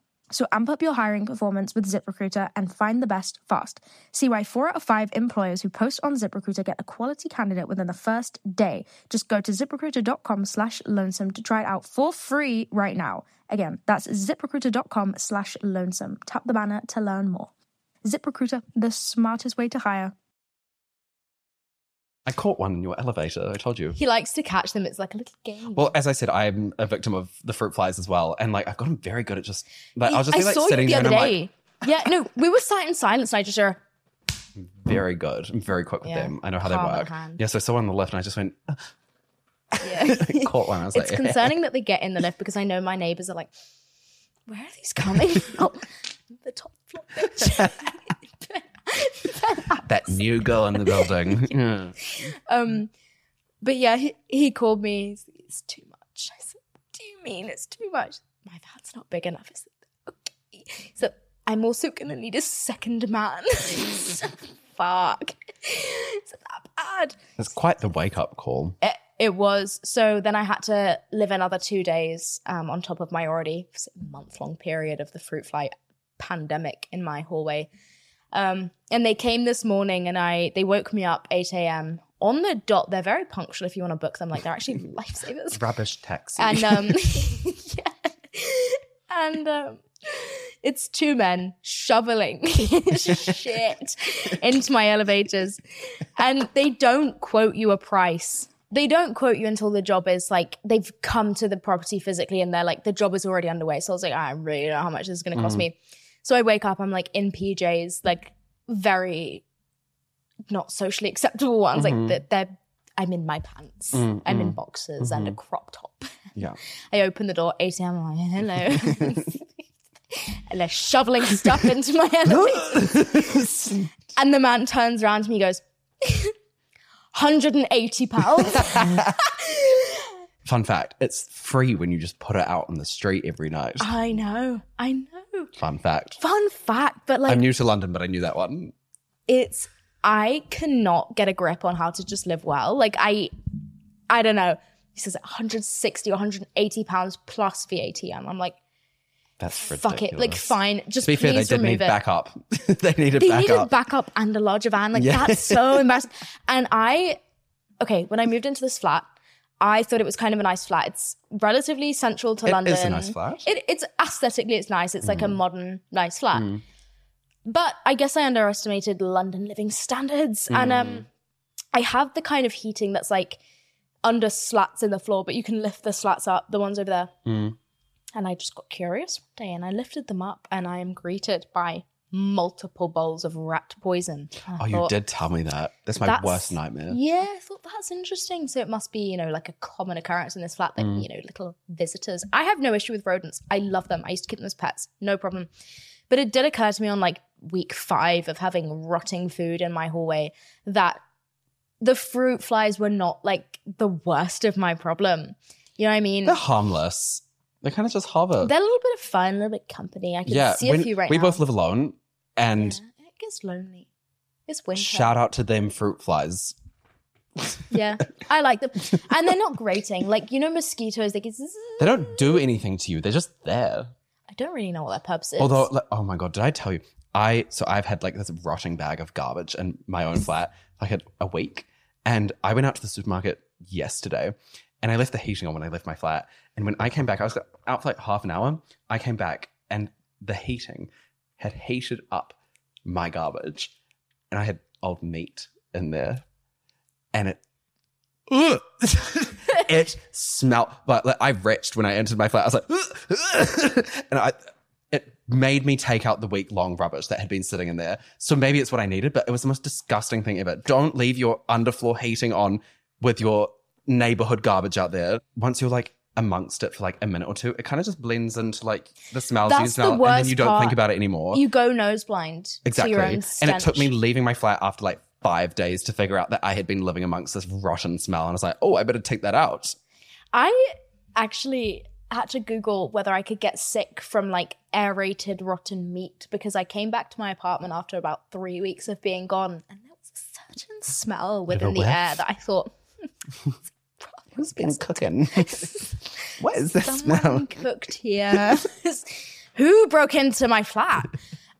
So 0.31 0.47
amp 0.51 0.69
up 0.69 0.81
your 0.81 0.93
hiring 0.93 1.25
performance 1.25 1.75
with 1.75 1.85
ZipRecruiter 1.85 2.49
and 2.55 2.71
find 2.71 3.01
the 3.01 3.07
best 3.07 3.39
fast. 3.47 3.79
See 4.11 4.29
why 4.29 4.43
four 4.43 4.69
out 4.69 4.75
of 4.75 4.83
five 4.83 5.09
employers 5.13 5.61
who 5.61 5.69
post 5.69 5.99
on 6.03 6.15
ZipRecruiter 6.15 6.65
get 6.65 6.79
a 6.79 6.83
quality 6.83 7.29
candidate 7.29 7.67
within 7.67 7.87
the 7.87 7.93
first 7.93 8.39
day. 8.55 8.85
Just 9.09 9.27
go 9.27 9.41
to 9.41 9.51
ziprecruiter.com 9.51 10.45
slash 10.45 10.81
lonesome 10.85 11.31
to 11.31 11.43
try 11.43 11.61
it 11.61 11.67
out 11.67 11.85
for 11.85 12.11
free 12.11 12.67
right 12.71 12.97
now. 12.97 13.25
Again, 13.49 13.79
that's 13.85 14.07
ziprecruiter.com 14.07 15.15
slash 15.17 15.57
lonesome. 15.61 16.17
Tap 16.25 16.43
the 16.45 16.53
banner 16.53 16.81
to 16.87 17.01
learn 17.01 17.29
more. 17.29 17.49
ZipRecruiter, 18.05 18.63
the 18.75 18.91
smartest 18.91 19.57
way 19.57 19.67
to 19.69 19.79
hire. 19.79 20.13
I 22.27 22.31
caught 22.31 22.59
one 22.59 22.73
in 22.73 22.83
your 22.83 22.99
elevator. 22.99 23.49
I 23.49 23.55
told 23.57 23.79
you. 23.79 23.91
He 23.91 24.05
likes 24.05 24.33
to 24.33 24.43
catch 24.43 24.73
them. 24.73 24.85
It's 24.85 24.99
like 24.99 25.15
a 25.15 25.17
little 25.17 25.33
game. 25.43 25.73
Well, 25.73 25.89
as 25.95 26.05
I 26.05 26.11
said, 26.11 26.29
I'm 26.29 26.71
a 26.77 26.85
victim 26.85 27.13
of 27.15 27.31
the 27.43 27.51
fruit 27.53 27.73
flies 27.73 27.97
as 27.97 28.07
well, 28.07 28.35
and 28.39 28.51
like 28.53 28.67
I've 28.67 28.77
gotten 28.77 28.97
very 28.97 29.23
good 29.23 29.37
at 29.39 29.43
just 29.43 29.67
like 29.95 30.13
I'll 30.13 30.23
just 30.23 30.37
be 30.37 30.43
I 30.43 30.45
like 30.45 30.53
saw 30.53 30.67
sitting 30.67 30.87
you 30.87 30.95
the 30.95 31.01
there 31.03 31.13
other 31.13 31.15
and 31.15 31.25
I'm 31.25 31.39
like 31.41 31.49
day. 31.49 31.87
yeah, 31.87 32.03
no, 32.07 32.29
we 32.35 32.49
were 32.49 32.59
sat 32.59 32.87
in 32.87 32.93
silence 32.93 33.33
and 33.33 33.39
I 33.39 33.43
just 33.43 33.57
heard, 33.57 33.75
very 34.85 35.15
good. 35.15 35.49
I'm 35.49 35.61
very 35.61 35.83
quick 35.83 36.01
with 36.01 36.11
Yeah. 36.11 36.23
them. 36.23 36.39
I 36.43 36.51
know 36.51 36.59
how 36.59 36.69
they 36.69 36.75
work. 36.75 37.07
hand. 37.09 37.37
Yeah, 37.39 37.47
so 37.47 37.57
I 37.57 37.59
saw 37.59 37.73
one 37.73 37.85
on 37.85 37.87
the 37.87 37.93
left 37.93 38.13
and 38.13 38.19
I 38.19 38.21
just 38.21 38.37
went 38.37 38.53
yeah. 39.85 40.15
caught 40.45 40.67
one. 40.67 40.81
I 40.81 40.85
was 40.85 40.95
it's 40.95 41.09
like, 41.09 41.19
concerning 41.19 41.61
that 41.61 41.73
they 41.73 41.81
get 41.81 42.03
in 42.03 42.13
the 42.13 42.19
lift 42.21 42.37
because 42.37 42.55
I 42.57 42.65
know 42.65 42.81
my 42.81 42.95
neighbors 42.97 43.29
are 43.29 43.35
like, 43.35 43.49
where 44.45 44.59
are 44.59 44.71
these 44.75 44.93
coming 44.93 45.29
from? 45.39 45.71
the 46.43 46.51
top 46.51 46.71
floor. 46.87 47.69
That 49.87 50.07
new 50.07 50.41
girl 50.41 50.67
in 50.67 50.73
the 50.73 50.85
building. 50.85 51.47
Yeah. 51.51 51.91
um, 52.49 52.89
but 53.61 53.75
yeah, 53.75 53.97
he, 53.97 54.15
he 54.27 54.51
called 54.51 54.81
me. 54.81 55.09
He's, 55.09 55.25
it's 55.35 55.61
too 55.61 55.83
much. 55.89 56.29
I 56.31 56.41
said, 56.41 56.61
what 56.71 56.81
do 56.93 57.03
you 57.03 57.21
mean 57.23 57.49
it's 57.49 57.65
too 57.65 57.89
much? 57.91 58.17
My 58.45 58.53
van's 58.53 58.95
not 58.95 59.09
big 59.09 59.25
enough. 59.25 59.49
I 59.49 59.55
said, 59.55 60.15
okay. 60.53 60.91
So 60.95 61.09
I'm 61.45 61.65
also 61.65 61.91
gonna 61.91 62.15
need 62.15 62.35
a 62.35 62.41
second 62.41 63.09
man. 63.09 63.43
Fuck. 64.75 65.35
Is 65.63 66.31
that 66.31 66.69
bad? 66.75 67.15
It's 67.37 67.49
quite 67.49 67.79
the 67.79 67.89
wake 67.89 68.17
up 68.17 68.37
call. 68.37 68.75
It, 68.81 68.95
it 69.19 69.35
was. 69.35 69.79
So 69.83 70.21
then 70.21 70.35
I 70.35 70.43
had 70.43 70.63
to 70.63 70.99
live 71.11 71.29
another 71.29 71.59
two 71.59 71.83
days 71.83 72.41
um, 72.47 72.69
on 72.69 72.81
top 72.81 72.99
of 72.99 73.11
my 73.11 73.27
already 73.27 73.67
month 74.09 74.41
long 74.41 74.55
period 74.55 74.99
of 74.99 75.11
the 75.11 75.19
fruit 75.19 75.45
fly 75.45 75.69
pandemic 76.17 76.87
in 76.91 77.03
my 77.03 77.21
hallway. 77.21 77.69
Um, 78.33 78.71
and 78.91 79.05
they 79.05 79.15
came 79.15 79.45
this 79.45 79.63
morning 79.63 80.07
and 80.07 80.17
I 80.17 80.51
they 80.55 80.63
woke 80.63 80.93
me 80.93 81.05
up 81.05 81.27
8 81.31 81.53
a.m. 81.53 82.01
on 82.19 82.41
the 82.41 82.61
dot. 82.65 82.91
They're 82.91 83.01
very 83.01 83.25
punctual 83.25 83.65
if 83.65 83.75
you 83.75 83.83
want 83.83 83.91
to 83.91 83.97
book 83.97 84.17
them. 84.17 84.29
Like 84.29 84.43
they're 84.43 84.53
actually 84.53 84.79
lifesavers. 84.97 85.61
Rubbish 85.61 86.01
taxi. 86.01 86.41
And 86.41 86.63
um 86.63 86.87
yeah. 87.45 88.11
And 89.09 89.47
um 89.47 89.77
it's 90.63 90.87
two 90.87 91.15
men 91.15 91.53
shoveling 91.61 92.45
shit 92.47 93.95
into 94.43 94.71
my 94.71 94.89
elevators. 94.89 95.59
And 96.17 96.47
they 96.53 96.69
don't 96.69 97.19
quote 97.19 97.55
you 97.55 97.71
a 97.71 97.77
price. 97.77 98.47
They 98.71 98.87
don't 98.87 99.15
quote 99.15 99.37
you 99.37 99.47
until 99.47 99.69
the 99.69 99.81
job 99.81 100.07
is 100.07 100.31
like 100.31 100.57
they've 100.63 100.89
come 101.01 101.33
to 101.35 101.49
the 101.49 101.57
property 101.57 101.99
physically 101.99 102.41
and 102.41 102.53
they're 102.53 102.63
like 102.63 102.83
the 102.83 102.93
job 102.93 103.13
is 103.15 103.25
already 103.25 103.49
underway. 103.49 103.79
So 103.79 103.91
I 103.91 103.95
was 103.95 104.03
like, 104.03 104.13
I 104.13 104.31
really 104.31 104.61
don't 104.67 104.71
know 104.71 104.83
how 104.83 104.89
much 104.89 105.07
this 105.07 105.17
is 105.17 105.23
gonna 105.23 105.41
cost 105.41 105.57
me. 105.57 105.77
So 106.23 106.35
I 106.35 106.41
wake 106.41 106.65
up, 106.65 106.79
I'm 106.79 106.91
like 106.91 107.09
in 107.13 107.31
PJs, 107.31 108.01
like 108.03 108.31
very 108.67 109.43
not 110.49 110.71
socially 110.71 111.09
acceptable 111.09 111.59
ones. 111.59 111.83
Mhm. 111.83 111.83
Like 111.83 112.07
they're, 112.07 112.25
they're 112.45 112.57
I'm 112.97 113.13
in 113.13 113.25
my 113.25 113.39
pants. 113.39 113.91
Mm, 113.91 114.21
I'm 114.25 114.41
in 114.41 114.51
mm. 114.51 114.55
boxers 114.55 115.11
and 115.11 115.27
a 115.27 115.31
crop 115.31 115.71
top. 115.71 116.05
yeah. 116.35 116.53
I 116.93 117.01
open 117.01 117.27
the 117.27 117.33
door, 117.33 117.53
8 117.59 117.79
a.m. 117.79 117.95
I'm 117.95 118.15
like, 118.15 118.29
hello. 118.29 119.15
and 120.51 120.59
they're 120.59 120.67
shoveling 120.67 121.23
stuff 121.23 121.65
into 121.65 121.93
my 121.93 122.09
elevator. 122.25 123.89
and 124.17 124.33
the 124.33 124.39
man 124.39 124.65
turns 124.65 125.03
around 125.03 125.23
to 125.23 125.29
me 125.29 125.39
goes, 125.39 125.61
180 127.19 128.07
pounds. 128.07 128.53
Fun 130.45 130.63
fact, 130.63 130.95
it's 130.99 131.27
free 131.31 131.75
when 131.75 131.91
you 131.91 131.99
just 131.99 132.17
put 132.19 132.35
it 132.35 132.47
out 132.47 132.65
on 132.67 132.75
the 132.75 132.85
street 132.85 133.23
every 133.25 133.49
night. 133.49 133.75
I 133.79 134.11
know, 134.11 134.61
I 134.79 134.93
know. 134.93 135.47
Fun 135.57 135.77
fact. 135.77 136.15
Fun 136.21 136.49
fact, 136.49 137.01
but 137.07 137.19
like 137.21 137.31
I'm 137.33 137.39
new 137.39 137.53
to 137.53 137.63
London, 137.63 137.91
but 137.93 138.01
I 138.01 138.07
knew 138.07 138.21
that 138.21 138.35
one. 138.35 138.73
it's 139.27 139.69
I 140.03 140.41
cannot 140.49 141.15
get 141.15 141.27
a 141.27 141.33
grip 141.33 141.63
on 141.63 141.75
how 141.75 141.91
to 141.91 142.03
just 142.03 142.25
live 142.25 142.43
well. 142.43 142.75
Like 142.75 142.95
I 142.97 143.29
I 144.09 144.23
don't 144.23 144.35
know. 144.35 144.57
He 144.93 144.99
says 144.99 145.15
160 145.21 146.09
or 146.09 146.13
180 146.13 146.83
pounds 146.85 147.17
plus 147.27 147.65
VAT. 147.67 148.01
And 148.03 148.27
I'm 148.27 148.37
like, 148.39 148.55
That's 149.39 149.57
fuck 149.57 150.01
it. 150.01 150.17
Like 150.17 150.35
fine. 150.35 150.81
Just 150.89 151.05
To 151.05 151.11
be 151.11 151.15
fair, 151.15 151.31
they 151.33 151.37
please 151.39 151.47
did 151.49 151.61
need 151.61 151.73
it. 151.75 151.87
backup. 151.87 152.29
they 152.67 152.93
needed 152.97 153.21
they 153.21 153.29
backup. 153.29 153.49
needed 153.49 153.69
backup 153.69 154.11
and 154.15 154.35
a 154.35 154.39
larger 154.39 154.69
van. 154.71 154.91
Like 154.91 155.03
Yeah. 155.03 155.25
that's 155.27 155.41
so 155.43 155.77
embarrassing. 155.79 156.11
And 156.47 156.67
I, 156.71 157.19
okay, 157.81 158.03
when 158.05 158.19
I 158.19 158.25
moved 158.25 158.45
into 158.45 158.59
this 158.61 158.77
flat, 158.79 159.05
I 159.61 159.83
thought 159.83 160.01
it 160.01 160.05
was 160.05 160.15
kind 160.15 160.33
of 160.33 160.39
a 160.39 160.43
nice 160.43 160.65
flat. 160.65 160.87
It's 160.87 161.15
relatively 161.29 161.93
central 161.93 162.35
to 162.37 162.45
It 162.45 162.49
is 162.49 162.53
London. 162.53 162.73
It's 162.73 162.83
a 162.83 162.89
nice 162.89 163.09
flat. 163.09 163.43
It, 163.47 163.63
it's 163.69 163.83
aesthetically, 164.01 164.55
it's 164.55 164.69
nice. 164.69 164.95
It's 164.95 165.07
like 165.07 165.21
a 165.21 165.27
modern, 165.27 165.79
nice 165.91 166.19
flat. 166.19 166.41
Mm. 166.41 166.61
But 167.45 167.75
I 167.85 167.93
guess 167.93 168.17
I 168.17 168.25
underestimated 168.25 169.01
London 169.01 169.45
living 169.45 169.69
standards. 169.71 170.47
And 170.49 170.71
Mm. 170.71 170.79
um, 170.81 171.05
I 171.73 171.81
have 171.81 172.13
the 172.15 172.21
kind 172.21 172.45
of 172.45 172.53
heating 172.53 172.91
that's 172.93 173.11
like 173.11 173.37
under 174.03 174.29
slats 174.29 174.81
in 174.83 174.89
the 174.91 174.99
floor, 174.99 175.23
but 175.23 175.35
you 175.35 175.43
can 175.43 175.61
lift 175.61 175.83
the 175.83 175.93
slats 175.93 176.27
up, 176.27 176.51
the 176.51 176.59
ones 176.59 176.79
over 176.79 176.89
there. 176.89 177.09
Mm. 177.25 177.57
And 178.13 178.27
I 178.27 178.33
just 178.35 178.55
got 178.55 178.69
curious 178.69 179.19
one 179.19 179.47
day 179.47 179.53
and 179.53 179.63
I 179.63 179.69
lifted 179.69 180.07
them 180.07 180.21
up 180.21 180.47
and 180.51 180.67
I 180.67 180.79
am 180.79 180.93
greeted 180.93 181.45
by 181.53 181.83
multiple 182.11 182.87
bowls 182.89 183.23
of 183.23 183.35
rat 183.35 183.73
poison. 183.81 184.29
I 184.47 184.57
Oh, 184.61 184.65
you 184.65 184.87
did 184.89 185.07
tell 185.07 185.29
me 185.29 185.43
that. 185.43 185.71
That's 185.85 185.99
my 185.99 186.07
That's- 186.07 186.23
worst 186.25 186.51
nightmare. 186.51 186.91
Yeah, 186.93 187.25
I 187.29 187.39
thought 187.41 187.63
that's 187.63 187.91
interesting. 187.91 188.47
So 188.47 188.59
it 188.59 188.67
must 188.69 188.91
be, 188.91 188.99
you 188.99 189.17
know, 189.17 189.29
like 189.29 189.47
a 189.49 189.53
common 189.53 189.97
occurrence 189.97 190.35
in 190.35 190.41
this 190.41 190.55
flat 190.55 190.73
that, 190.75 190.85
Mm. 190.85 191.01
you 191.03 191.09
know, 191.09 191.21
little 191.23 191.55
visitors. 191.69 192.23
I 192.33 192.43
have 192.43 192.59
no 192.59 192.73
issue 192.73 192.91
with 192.93 193.05
rodents. 193.05 193.41
I 193.49 193.59
love 193.59 193.87
them. 193.87 194.03
I 194.05 194.11
used 194.11 194.23
to 194.23 194.29
keep 194.29 194.39
them 194.39 194.45
as 194.45 194.53
pets. 194.53 194.89
No 194.99 195.17
problem. 195.17 195.47
But 196.09 196.19
it 196.19 196.33
did 196.33 196.43
occur 196.45 196.71
to 196.73 196.81
me 196.81 196.89
on 196.89 196.99
like 196.99 197.19
week 197.51 197.73
five 197.73 198.27
of 198.27 198.37
having 198.39 198.83
rotting 198.83 199.29
food 199.29 199.61
in 199.61 199.71
my 199.71 199.87
hallway 199.87 200.33
that 200.65 200.99
the 201.79 201.95
fruit 201.95 202.43
flies 202.43 202.77
were 202.77 202.89
not 202.89 203.23
like 203.23 203.59
the 203.77 203.87
worst 203.87 204.43
of 204.45 204.57
my 204.57 204.75
problem. 204.75 205.35
You 205.77 205.85
know 205.87 205.91
what 205.91 205.97
I 205.97 206.01
mean? 206.01 206.25
They're 206.25 206.35
harmless. 206.35 207.21
They 207.63 207.71
kind 207.71 207.85
of 207.85 207.91
just 207.93 208.07
hover. 208.07 208.45
They're 208.45 208.57
a 208.57 208.61
little 208.61 208.79
bit 208.83 208.93
of 208.95 208.99
fun, 209.01 209.35
a 209.35 209.37
little 209.37 209.51
bit 209.51 209.67
company. 209.69 210.17
I 210.17 210.23
can 210.23 210.33
yeah, 210.33 210.53
see 210.55 210.69
a 210.69 210.77
few 210.79 210.95
right 210.95 211.09
we 211.09 211.17
now. 211.17 211.23
We 211.23 211.27
both 211.29 211.39
live 211.39 211.49
alone, 211.49 211.93
and 212.41 212.73
Yeah, 212.99 213.05
it 213.07 213.19
gets 213.19 213.43
lonely. 213.43 213.87
It's 214.47 214.65
winter. 214.65 214.81
shout 214.81 215.15
out 215.15 215.31
to 215.33 215.43
them 215.43 215.69
fruit 215.69 216.01
flies. 216.01 216.55
Yeah, 217.73 217.95
I 218.29 218.41
like 218.41 218.59
them, 218.59 218.71
and 219.15 219.25
they're 219.25 219.37
not 219.37 219.55
grating. 219.55 220.05
Like 220.05 220.33
you 220.33 220.41
know, 220.41 220.51
mosquitoes. 220.51 221.13
They 221.13 221.21
get. 221.21 221.33
zzz. 221.33 221.55
They 221.79 221.85
don't 221.85 222.17
do 222.17 222.37
anything 222.37 222.77
to 222.79 222.91
you. 222.91 222.99
They're 222.99 223.13
just 223.13 223.31
there. 223.45 223.87
I 224.29 224.33
don't 224.33 224.53
really 224.53 224.73
know 224.73 224.83
what 224.83 224.89
their 224.89 224.99
purpose 224.99 225.31
is. 225.31 225.39
Although, 225.39 225.69
like, 225.71 225.85
oh 225.93 226.03
my 226.03 226.17
god, 226.17 226.33
did 226.33 226.43
I 226.43 226.51
tell 226.51 226.73
you? 226.73 226.81
I 227.15 227.45
so 227.47 227.63
I've 227.65 227.85
had 227.85 228.03
like 228.03 228.15
this 228.15 228.29
rotting 228.43 228.75
bag 228.75 228.99
of 228.99 229.13
garbage 229.13 229.55
in 229.55 229.77
my 229.87 230.03
own 230.03 230.17
flat 230.19 230.53
like 230.81 230.91
a, 230.91 230.99
a 231.21 231.27
week, 231.27 231.65
and 232.05 232.33
I 232.43 232.53
went 232.53 232.65
out 232.65 232.75
to 232.75 232.81
the 232.81 232.89
supermarket 232.89 233.39
yesterday, 233.65 234.33
and 234.81 234.91
I 234.91 234.97
left 234.97 235.13
the 235.13 235.17
heating 235.17 235.47
on 235.47 235.53
when 235.53 235.63
I 235.63 235.69
left 235.69 235.85
my 235.85 235.95
flat. 235.95 236.27
And 236.57 236.65
when 236.65 236.75
I 236.81 236.89
came 236.89 237.05
back, 237.05 237.21
I 237.21 237.23
was 237.23 237.37
out 237.67 237.81
for 237.81 237.87
like 237.87 237.99
half 237.99 238.25
an 238.25 238.31
hour. 238.31 238.59
I 238.89 238.97
came 238.97 239.15
back, 239.15 239.47
and 239.69 239.89
the 240.21 240.33
heating 240.33 240.89
had 241.41 241.53
heated 241.53 242.01
up 242.11 242.33
my 242.83 243.09
garbage, 243.09 243.71
and 244.31 244.39
I 244.39 244.43
had 244.43 244.59
old 244.83 245.01
meat 245.01 245.47
in 245.73 245.89
there. 245.89 246.23
and 247.13 247.27
it 247.27 247.39
it 249.69 249.97
smelled 250.11 250.69
but 250.87 251.05
like, 251.05 251.17
I 251.19 251.31
retched 251.31 251.75
when 251.75 251.85
I 251.85 251.95
entered 251.95 252.17
my 252.17 252.29
flat. 252.29 252.43
I 252.43 252.45
was 252.45 252.53
like, 252.53 254.05
and 254.11 254.19
I 254.19 254.31
it 254.91 255.17
made 255.27 255.65
me 255.65 255.75
take 255.75 256.05
out 256.05 256.21
the 256.21 256.27
week 256.27 256.51
long 256.51 256.75
rubbish 256.77 257.07
that 257.07 257.19
had 257.19 257.27
been 257.27 257.43
sitting 257.43 257.67
in 257.67 257.77
there. 257.77 257.97
So 258.19 258.35
maybe 258.35 258.59
it's 258.59 258.71
what 258.71 258.79
I 258.79 258.85
needed, 258.85 259.13
but 259.13 259.25
it 259.27 259.31
was 259.31 259.41
the 259.41 259.47
most 259.47 259.63
disgusting 259.63 260.23
thing 260.23 260.39
ever. 260.39 260.57
Don't 260.57 260.95
leave 260.95 261.17
your 261.17 261.41
underfloor 261.49 261.97
heating 261.97 262.31
on 262.31 262.61
with 263.01 263.19
your 263.19 263.49
neighborhood 263.87 264.43
garbage 264.43 264.77
out 264.77 264.91
there. 264.91 265.19
Once 265.35 265.59
you're 265.59 265.69
like 265.69 265.93
amongst 266.17 266.63
it 266.63 266.75
for 266.75 266.83
like 266.83 266.97
a 267.01 267.07
minute 267.07 267.27
or 267.27 267.33
two, 267.33 267.55
it 267.57 267.63
kind 267.63 267.79
of 267.79 267.85
just 267.85 268.01
blends 268.01 268.37
into 268.37 268.65
like 268.65 268.89
the 269.13 269.21
smells 269.21 269.51
you 269.51 269.59
That's 269.59 269.75
the 269.75 269.83
smell, 269.83 269.93
and 269.93 270.25
then 270.25 270.27
you 270.27 270.35
don't 270.35 270.47
part. 270.47 270.61
think 270.61 270.73
about 270.73 270.91
it 270.91 270.95
anymore. 270.95 271.37
You 271.37 271.49
go 271.49 271.71
nose 271.71 272.03
blind 272.03 272.57
exactly. 272.65 272.93
to 272.93 272.97
your 272.97 273.05
own 273.05 273.23
And 273.41 273.49
it 273.49 273.59
took 273.59 273.77
me 273.77 273.89
leaving 273.89 274.23
my 274.23 274.33
flat 274.33 274.59
after 274.61 274.83
like 274.83 275.01
five 275.21 275.55
days 275.55 275.83
to 275.83 275.93
figure 275.93 276.17
out 276.17 276.31
that 276.31 276.41
I 276.43 276.53
had 276.53 276.67
been 276.67 276.81
living 276.81 277.03
amongst 277.03 277.33
this 277.33 277.45
rotten 277.45 277.99
smell. 277.99 278.23
And 278.23 278.29
I 278.29 278.33
was 278.33 278.43
like, 278.43 278.57
oh, 278.61 278.75
I 278.75 278.83
better 278.83 278.99
take 278.99 279.21
that 279.21 279.35
out. 279.35 279.73
I 280.33 280.73
actually 281.15 281.85
had 282.11 282.29
to 282.29 282.39
Google 282.39 282.89
whether 282.89 283.13
I 283.13 283.21
could 283.21 283.39
get 283.39 283.57
sick 283.57 284.01
from 284.01 284.29
like 284.29 284.57
aerated 284.73 285.41
rotten 285.41 285.93
meat 285.93 286.27
because 286.29 286.55
I 286.55 286.63
came 286.63 286.91
back 286.91 287.09
to 287.11 287.19
my 287.19 287.31
apartment 287.31 287.73
after 287.73 287.97
about 287.97 288.29
three 288.31 288.59
weeks 288.59 288.87
of 288.87 289.01
being 289.01 289.27
gone, 289.27 289.63
and 289.69 289.79
there 289.79 289.89
was 289.89 290.11
a 290.13 290.53
certain 290.53 290.81
smell 290.81 291.45
Bit 291.45 291.57
of 291.57 291.63
a 291.63 291.69
within 291.69 291.81
the 291.81 291.89
air 291.89 292.15
that 292.15 292.25
I 292.27 292.33
thought 292.33 292.73
hmm, 293.43 293.51
Who's 294.35 294.53
been 294.53 294.73
cooking? 294.75 295.25
what 296.41 296.57
is 296.57 296.73
this 296.73 296.99
smell? 296.99 297.45
cooked 297.47 297.95
here. 297.95 298.57
Who 299.55 299.87
broke 299.87 300.15
into 300.15 300.47
my 300.47 300.63
flat? 300.63 301.07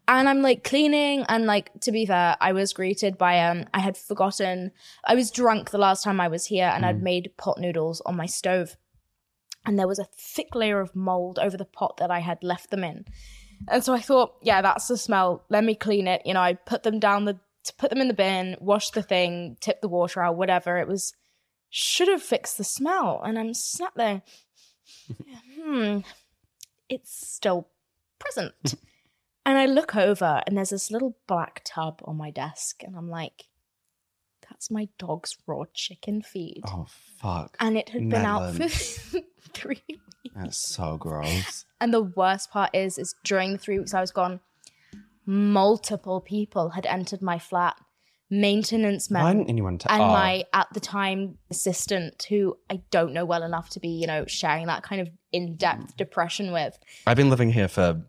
And 0.08 0.28
I'm 0.28 0.42
like 0.42 0.64
cleaning, 0.64 1.24
and 1.30 1.46
like 1.46 1.72
to 1.82 1.92
be 1.92 2.06
fair, 2.06 2.36
I 2.42 2.54
was 2.54 2.74
greeted 2.74 3.18
by 3.18 3.40
um 3.46 3.66
I 3.74 3.80
had 3.80 3.96
forgotten 3.96 4.72
I 5.06 5.16
was 5.16 5.32
drunk 5.32 5.70
the 5.70 5.78
last 5.78 6.04
time 6.04 6.20
I 6.20 6.28
was 6.28 6.46
here, 6.46 6.70
and 6.74 6.86
I'd 6.86 7.04
made 7.04 7.32
pot 7.38 7.60
noodles 7.60 8.02
on 8.02 8.18
my 8.18 8.26
stove, 8.26 8.76
and 9.66 9.78
there 9.78 9.88
was 9.88 10.00
a 10.00 10.08
thick 10.18 10.54
layer 10.56 10.82
of 10.82 10.96
mold 10.96 11.40
over 11.40 11.56
the 11.56 11.66
pot 11.66 11.98
that 11.98 12.12
I 12.12 12.20
had 12.20 12.44
left 12.44 12.72
them 12.72 12.84
in, 12.84 13.06
and 13.70 13.84
so 13.84 13.94
I 13.94 14.00
thought, 14.00 14.34
yeah, 14.42 14.62
that's 14.62 14.88
the 14.88 14.98
smell. 14.98 15.46
Let 15.50 15.64
me 15.64 15.76
clean 15.76 16.08
it. 16.08 16.24
You 16.26 16.34
know, 16.34 16.42
I 16.42 16.54
put 16.54 16.84
them 16.84 17.00
down 17.00 17.26
the 17.26 17.40
to 17.64 17.74
put 17.76 17.90
them 17.90 18.02
in 18.02 18.08
the 18.08 18.14
bin, 18.14 18.58
wash 18.60 18.90
the 18.90 19.04
thing, 19.04 19.56
tip 19.62 19.82
the 19.82 19.88
water 19.88 20.22
out, 20.22 20.36
whatever. 20.36 20.78
It 20.78 20.88
was 20.88 21.14
should 21.72 22.10
have 22.10 22.22
fixed 22.22 22.58
the 22.58 22.64
smell, 22.64 23.22
and 23.24 23.40
I'm 23.40 23.54
sat 23.56 23.94
there. 23.96 24.22
hmm, 25.56 26.00
it's 26.90 27.34
still 27.34 27.70
present. 28.20 28.76
and 29.46 29.58
I 29.58 29.66
look 29.66 29.96
over, 29.96 30.44
and 30.46 30.58
there's 30.58 30.70
this 30.70 30.92
little 30.92 31.18
black 31.28 31.62
tub 31.64 32.02
on 32.04 32.18
my 32.18 32.30
desk, 32.30 32.84
and 32.84 32.96
I'm 32.96 33.10
like, 33.10 33.46
that's 34.50 34.70
my 34.70 34.90
dog's 35.00 35.38
raw 35.48 35.64
chicken 35.74 36.22
feed. 36.22 36.62
Oh, 36.68 36.86
fuck. 37.18 37.56
And 37.60 37.78
it 37.78 37.90
had 37.90 38.10
been 38.10 38.26
out 38.26 38.54
for 38.54 38.68
three 39.54 39.82
That's 40.36 40.58
so 40.58 40.98
gross. 40.98 41.66
and 41.80 41.94
the 41.94 42.04
worst 42.04 42.52
part 42.52 42.72
is, 42.76 42.98
is 42.98 43.16
during 43.24 43.54
the 43.54 43.58
three 43.58 43.80
weeks 43.80 43.94
I 43.94 44.02
was 44.02 44.12
gone, 44.12 44.42
multiple 45.26 46.20
people 46.20 46.72
had 46.72 46.86
entered 46.86 47.22
my 47.22 47.40
flat, 47.40 47.78
maintenance 48.32 49.12
men, 49.12 49.24
Why 49.24 49.34
didn't 49.34 49.50
anyone 49.50 49.78
tell? 49.78 49.94
and 49.94 50.02
oh, 50.02 50.08
my 50.08 50.44
at 50.54 50.68
the 50.74 50.80
time 50.80 51.38
assistant, 51.52 52.26
who 52.30 52.58
I 52.70 52.82
don't 52.90 53.14
know 53.14 53.26
well 53.26 53.44
enough 53.44 53.70
to 53.72 53.80
be, 53.80 53.90
you 53.90 54.08
know, 54.08 54.26
sharing 54.26 54.68
that 54.68 54.82
kind 54.82 55.02
of 55.02 55.10
in 55.32 55.58
depth 55.58 55.94
mm. 55.94 55.98
depression 55.98 56.52
with. 56.52 56.80
I've 57.06 57.18
been 57.18 57.30
living 57.30 57.52
here 57.52 57.68
for 57.68 58.02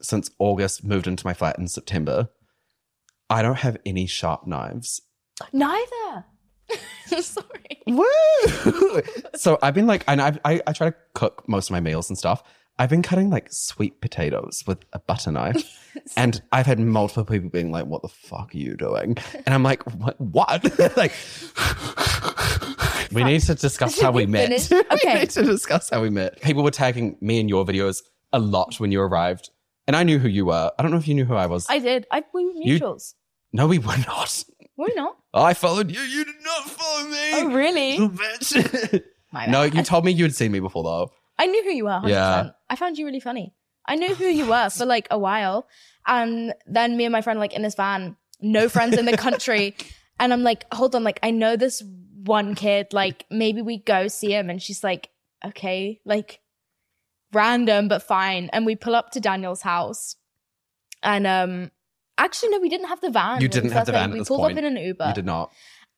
since 0.00 0.30
August, 0.38 0.84
moved 0.84 1.06
into 1.06 1.26
my 1.26 1.34
flat 1.34 1.58
in 1.58 1.66
September. 1.66 2.28
I 3.28 3.42
don't 3.42 3.58
have 3.58 3.78
any 3.84 4.06
sharp 4.06 4.46
knives. 4.46 5.02
Neither. 5.52 6.24
Sorry. 7.20 7.82
Woo! 7.86 9.02
so 9.34 9.58
I've 9.62 9.74
been 9.74 9.86
like, 9.86 10.04
and 10.06 10.20
I, 10.20 10.38
I 10.44 10.60
I 10.66 10.72
try 10.72 10.90
to 10.90 10.96
cook 11.14 11.48
most 11.48 11.68
of 11.68 11.72
my 11.72 11.80
meals 11.80 12.10
and 12.10 12.18
stuff. 12.18 12.42
I've 12.78 12.90
been 12.90 13.02
cutting 13.02 13.28
like 13.30 13.48
sweet 13.50 14.00
potatoes 14.00 14.62
with 14.66 14.78
a 14.92 14.98
butter 15.00 15.32
knife, 15.32 15.90
and 16.16 16.40
I've 16.52 16.66
had 16.66 16.78
multiple 16.78 17.24
people 17.24 17.50
being 17.50 17.72
like, 17.72 17.86
"What 17.86 18.02
the 18.02 18.08
fuck 18.08 18.54
are 18.54 18.58
you 18.58 18.76
doing?" 18.76 19.16
And 19.46 19.54
I'm 19.54 19.62
like, 19.62 19.82
"What? 19.94 20.20
What?" 20.20 20.62
like, 20.96 21.12
we 23.12 23.24
need 23.24 23.40
to 23.42 23.54
discuss 23.54 24.00
how 24.00 24.12
we 24.12 24.26
met. 24.26 24.48
Finish? 24.48 24.70
we 24.70 24.82
Okay. 24.96 25.20
need 25.20 25.30
to 25.30 25.42
discuss 25.44 25.90
how 25.90 26.02
we 26.02 26.10
met. 26.10 26.40
People 26.40 26.62
were 26.62 26.70
tagging 26.70 27.16
me 27.20 27.40
in 27.40 27.48
your 27.48 27.64
videos 27.64 28.02
a 28.32 28.38
lot 28.38 28.78
when 28.78 28.92
you 28.92 29.00
arrived, 29.00 29.50
and 29.86 29.96
I 29.96 30.02
knew 30.02 30.18
who 30.18 30.28
you 30.28 30.46
were. 30.46 30.70
I 30.78 30.82
don't 30.82 30.90
know 30.92 30.98
if 30.98 31.08
you 31.08 31.14
knew 31.14 31.24
who 31.24 31.34
I 31.34 31.46
was. 31.46 31.66
I 31.68 31.78
did. 31.78 32.06
I 32.12 32.22
we 32.34 32.44
were 32.44 32.52
You- 32.54 32.78
mutuals. 32.80 33.14
no, 33.52 33.66
we 33.66 33.78
were 33.78 33.96
not. 34.06 34.44
Were 34.76 34.86
we 34.88 34.94
not? 34.94 35.16
I 35.34 35.54
followed 35.54 35.90
you. 35.90 36.00
You 36.00 36.24
did 36.24 36.36
not 36.44 36.68
follow 36.70 37.08
me. 37.08 37.30
Oh 37.34 37.50
really? 37.52 37.98
Little 37.98 38.10
bitch. 38.10 39.02
My 39.32 39.46
no, 39.46 39.62
you 39.64 39.82
told 39.82 40.04
me 40.04 40.12
you 40.12 40.24
had 40.24 40.34
seen 40.34 40.52
me 40.52 40.60
before 40.60 40.84
though. 40.84 41.10
I 41.38 41.46
knew 41.46 41.62
who 41.64 41.70
you 41.70 41.84
were. 41.84 41.90
100%. 42.02 42.08
Yeah. 42.08 42.50
I 42.68 42.76
found 42.76 42.98
you 42.98 43.06
really 43.06 43.20
funny. 43.20 43.54
I 43.86 43.94
knew 43.94 44.14
who 44.14 44.26
you 44.26 44.46
were 44.48 44.68
for 44.70 44.84
like 44.84 45.06
a 45.10 45.18
while. 45.18 45.66
And 46.06 46.54
then 46.66 46.96
me 46.96 47.04
and 47.04 47.12
my 47.12 47.20
friend, 47.22 47.38
like 47.38 47.52
in 47.52 47.62
this 47.62 47.74
van, 47.74 48.16
no 48.40 48.68
friends 48.68 48.96
in 48.96 49.04
the 49.06 49.16
country. 49.26 49.74
And 50.20 50.32
I'm 50.32 50.42
like, 50.42 50.64
hold 50.74 50.94
on, 50.94 51.04
like, 51.04 51.20
I 51.22 51.30
know 51.30 51.56
this 51.56 51.82
one 52.24 52.54
kid, 52.56 52.88
like, 52.92 53.24
maybe 53.30 53.62
we 53.62 53.78
go 53.78 54.08
see 54.08 54.32
him. 54.32 54.50
And 54.50 54.60
she's 54.60 54.82
like, 54.82 55.10
okay, 55.44 56.00
like, 56.04 56.40
random, 57.32 57.88
but 57.88 58.02
fine. 58.02 58.50
And 58.52 58.66
we 58.66 58.74
pull 58.76 58.94
up 58.96 59.10
to 59.12 59.20
Daniel's 59.20 59.62
house. 59.62 60.16
And, 61.02 61.26
um, 61.26 61.70
actually, 62.18 62.48
no, 62.50 62.58
we 62.58 62.68
didn't 62.68 62.88
have 62.88 63.00
the 63.00 63.10
van. 63.10 63.40
You 63.40 63.48
didn't 63.48 63.70
have 63.70 63.86
the 63.86 63.92
van 63.92 64.10
at 64.10 64.12
We 64.14 64.18
this 64.18 64.28
pulled 64.28 64.40
point. 64.40 64.58
up 64.58 64.64
in 64.64 64.76
an 64.76 64.82
Uber. 64.84 65.06
You 65.08 65.14
did 65.14 65.26
not. 65.26 65.52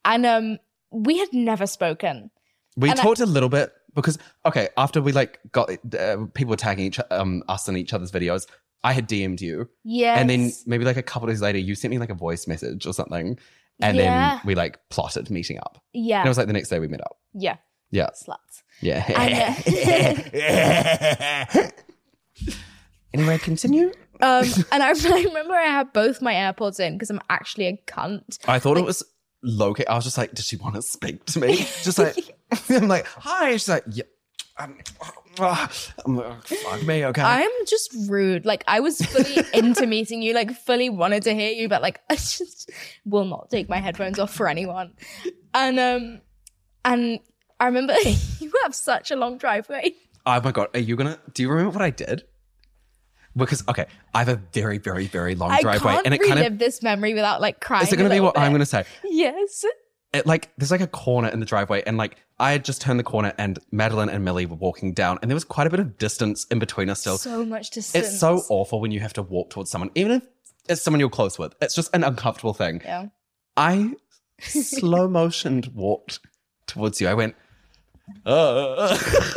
And, 0.04 0.26
um, 0.26 0.58
we 0.92 1.18
had 1.18 1.32
never 1.32 1.66
spoken. 1.66 2.30
We 2.76 2.90
And 2.90 2.98
talked 2.98 3.20
a 3.20 3.26
little 3.26 3.48
bit 3.48 3.72
because 3.94 4.18
okay, 4.46 4.68
after 4.76 5.00
we 5.02 5.12
like 5.12 5.38
got 5.52 5.70
uh, 5.70 6.26
people 6.34 6.50
were 6.50 6.56
tagging 6.56 6.86
each 6.86 7.00
um 7.10 7.42
us 7.48 7.68
in 7.68 7.76
each 7.76 7.92
other's 7.92 8.12
videos. 8.12 8.46
I 8.82 8.94
had 8.94 9.06
DM'd 9.08 9.42
you, 9.42 9.68
Yeah. 9.84 10.18
and 10.18 10.30
then 10.30 10.52
maybe 10.64 10.86
like 10.86 10.96
a 10.96 11.02
couple 11.02 11.28
days 11.28 11.42
later, 11.42 11.58
you 11.58 11.74
sent 11.74 11.90
me 11.90 11.98
like 11.98 12.08
a 12.08 12.14
voice 12.14 12.46
message 12.46 12.86
or 12.86 12.94
something, 12.94 13.38
and 13.82 13.96
Yeah. 13.96 14.36
then 14.36 14.40
we 14.46 14.54
like 14.54 14.78
plotted 14.88 15.28
meeting 15.30 15.58
up. 15.58 15.82
yeah. 15.92 16.20
And 16.20 16.26
it 16.26 16.30
was 16.30 16.38
like 16.38 16.46
the 16.46 16.54
next 16.54 16.70
day 16.70 16.78
we 16.78 16.88
met 16.88 17.02
up. 17.02 17.18
yeah. 17.34 17.56
Yeah, 17.92 18.08
Sluts. 18.10 18.62
yeah. 18.80 19.04
And, 20.32 21.72
anyway, 23.14 23.38
continue. 23.38 23.92
Um, 24.22 24.44
and 24.72 24.82
I, 24.82 24.90
I 25.04 25.22
remember 25.24 25.54
I 25.54 25.64
had 25.66 25.92
both 25.92 26.22
my 26.22 26.34
AirPods 26.34 26.78
in 26.80 26.94
because 26.94 27.10
I'm 27.10 27.20
actually 27.28 27.66
a 27.66 27.76
cunt. 27.86 28.38
I 28.46 28.58
thought 28.58 28.78
it 28.78 28.84
was 28.84 29.02
low 29.42 29.74
key. 29.74 29.86
I 29.86 29.94
was 29.96 30.04
just 30.04 30.18
like, 30.18 30.32
did 30.34 30.44
she 30.44 30.56
want 30.56 30.74
to 30.76 30.82
speak 30.82 31.24
to 31.26 31.40
me? 31.40 31.56
Just 31.82 31.98
like, 31.98 32.16
I'm 32.70 32.88
like, 32.88 33.06
hi. 33.06 33.52
She's 33.52 33.68
like, 33.68 33.84
yeah. 33.90 34.04
Um, 34.58 34.76
I'm 35.38 36.16
like, 36.16 36.42
fuck 36.44 36.82
me, 36.82 37.06
okay. 37.06 37.22
I'm 37.22 37.50
just 37.66 37.94
rude. 38.08 38.44
Like 38.44 38.62
I 38.66 38.80
was 38.80 39.00
fully 39.00 39.44
into 39.54 39.86
meeting 39.86 40.22
you, 40.22 40.34
like 40.34 40.52
fully 40.52 40.90
wanted 40.90 41.22
to 41.24 41.34
hear 41.34 41.52
you, 41.52 41.68
but 41.68 41.80
like 41.82 42.00
I 42.10 42.16
just 42.16 42.70
will 43.04 43.24
not 43.24 43.50
take 43.50 43.68
my 43.68 43.78
headphones 43.78 44.18
off 44.18 44.34
for 44.34 44.48
anyone. 44.48 44.92
And 45.54 45.80
um, 45.80 46.20
and 46.84 47.20
I 47.58 47.66
remember 47.66 47.94
you 48.40 48.52
have 48.64 48.74
such 48.74 49.10
a 49.10 49.16
long 49.16 49.38
driveway. 49.38 49.94
Oh 50.26 50.40
my 50.42 50.52
god, 50.52 50.68
are 50.74 50.80
you 50.80 50.96
gonna? 50.96 51.18
Do 51.32 51.42
you 51.42 51.48
remember 51.48 51.70
what 51.70 51.82
I 51.82 51.90
did? 51.90 52.24
Because 53.36 53.66
okay, 53.68 53.86
I 54.12 54.18
have 54.18 54.28
a 54.28 54.40
very, 54.52 54.78
very, 54.78 55.06
very 55.06 55.34
long 55.36 55.52
I 55.52 55.62
driveway, 55.62 55.92
can't 55.92 56.06
and 56.06 56.14
it 56.14 56.20
relive 56.20 56.36
kind 56.38 56.52
of 56.52 56.58
this 56.58 56.82
memory 56.82 57.14
without 57.14 57.40
like 57.40 57.60
crying. 57.60 57.84
is 57.86 57.92
it 57.92 57.96
gonna 57.96 58.10
a 58.10 58.12
be 58.12 58.20
what 58.20 58.36
I'm 58.36 58.52
gonna 58.52 58.66
say? 58.66 58.84
Yes. 59.04 59.64
It 60.12 60.26
like 60.26 60.50
there's 60.58 60.72
like 60.72 60.80
a 60.80 60.88
corner 60.88 61.28
in 61.28 61.38
the 61.38 61.46
driveway, 61.46 61.82
and 61.86 61.96
like 61.96 62.16
I 62.38 62.50
had 62.52 62.64
just 62.64 62.80
turned 62.80 62.98
the 62.98 63.04
corner, 63.04 63.32
and 63.38 63.58
Madeline 63.70 64.08
and 64.08 64.24
Millie 64.24 64.46
were 64.46 64.56
walking 64.56 64.92
down, 64.92 65.18
and 65.22 65.30
there 65.30 65.36
was 65.36 65.44
quite 65.44 65.66
a 65.66 65.70
bit 65.70 65.78
of 65.78 65.98
distance 65.98 66.46
in 66.46 66.58
between 66.58 66.90
us 66.90 67.00
still. 67.00 67.16
So 67.16 67.44
much 67.44 67.70
distance. 67.70 68.06
it's 68.08 68.18
so 68.18 68.42
awful 68.48 68.80
when 68.80 68.90
you 68.90 69.00
have 69.00 69.12
to 69.14 69.22
walk 69.22 69.50
towards 69.50 69.70
someone, 69.70 69.90
even 69.94 70.12
if 70.12 70.22
it's 70.68 70.82
someone 70.82 70.98
you're 71.00 71.10
close 71.10 71.38
with. 71.38 71.54
It's 71.60 71.74
just 71.74 71.94
an 71.94 72.02
uncomfortable 72.02 72.54
thing. 72.54 72.80
Yeah. 72.84 73.06
I 73.56 73.94
slow 74.40 75.06
motioned 75.08 75.68
walked 75.74 76.20
towards 76.66 77.00
you. 77.00 77.08
I 77.08 77.14
went, 77.14 77.36
uh, 78.26 78.98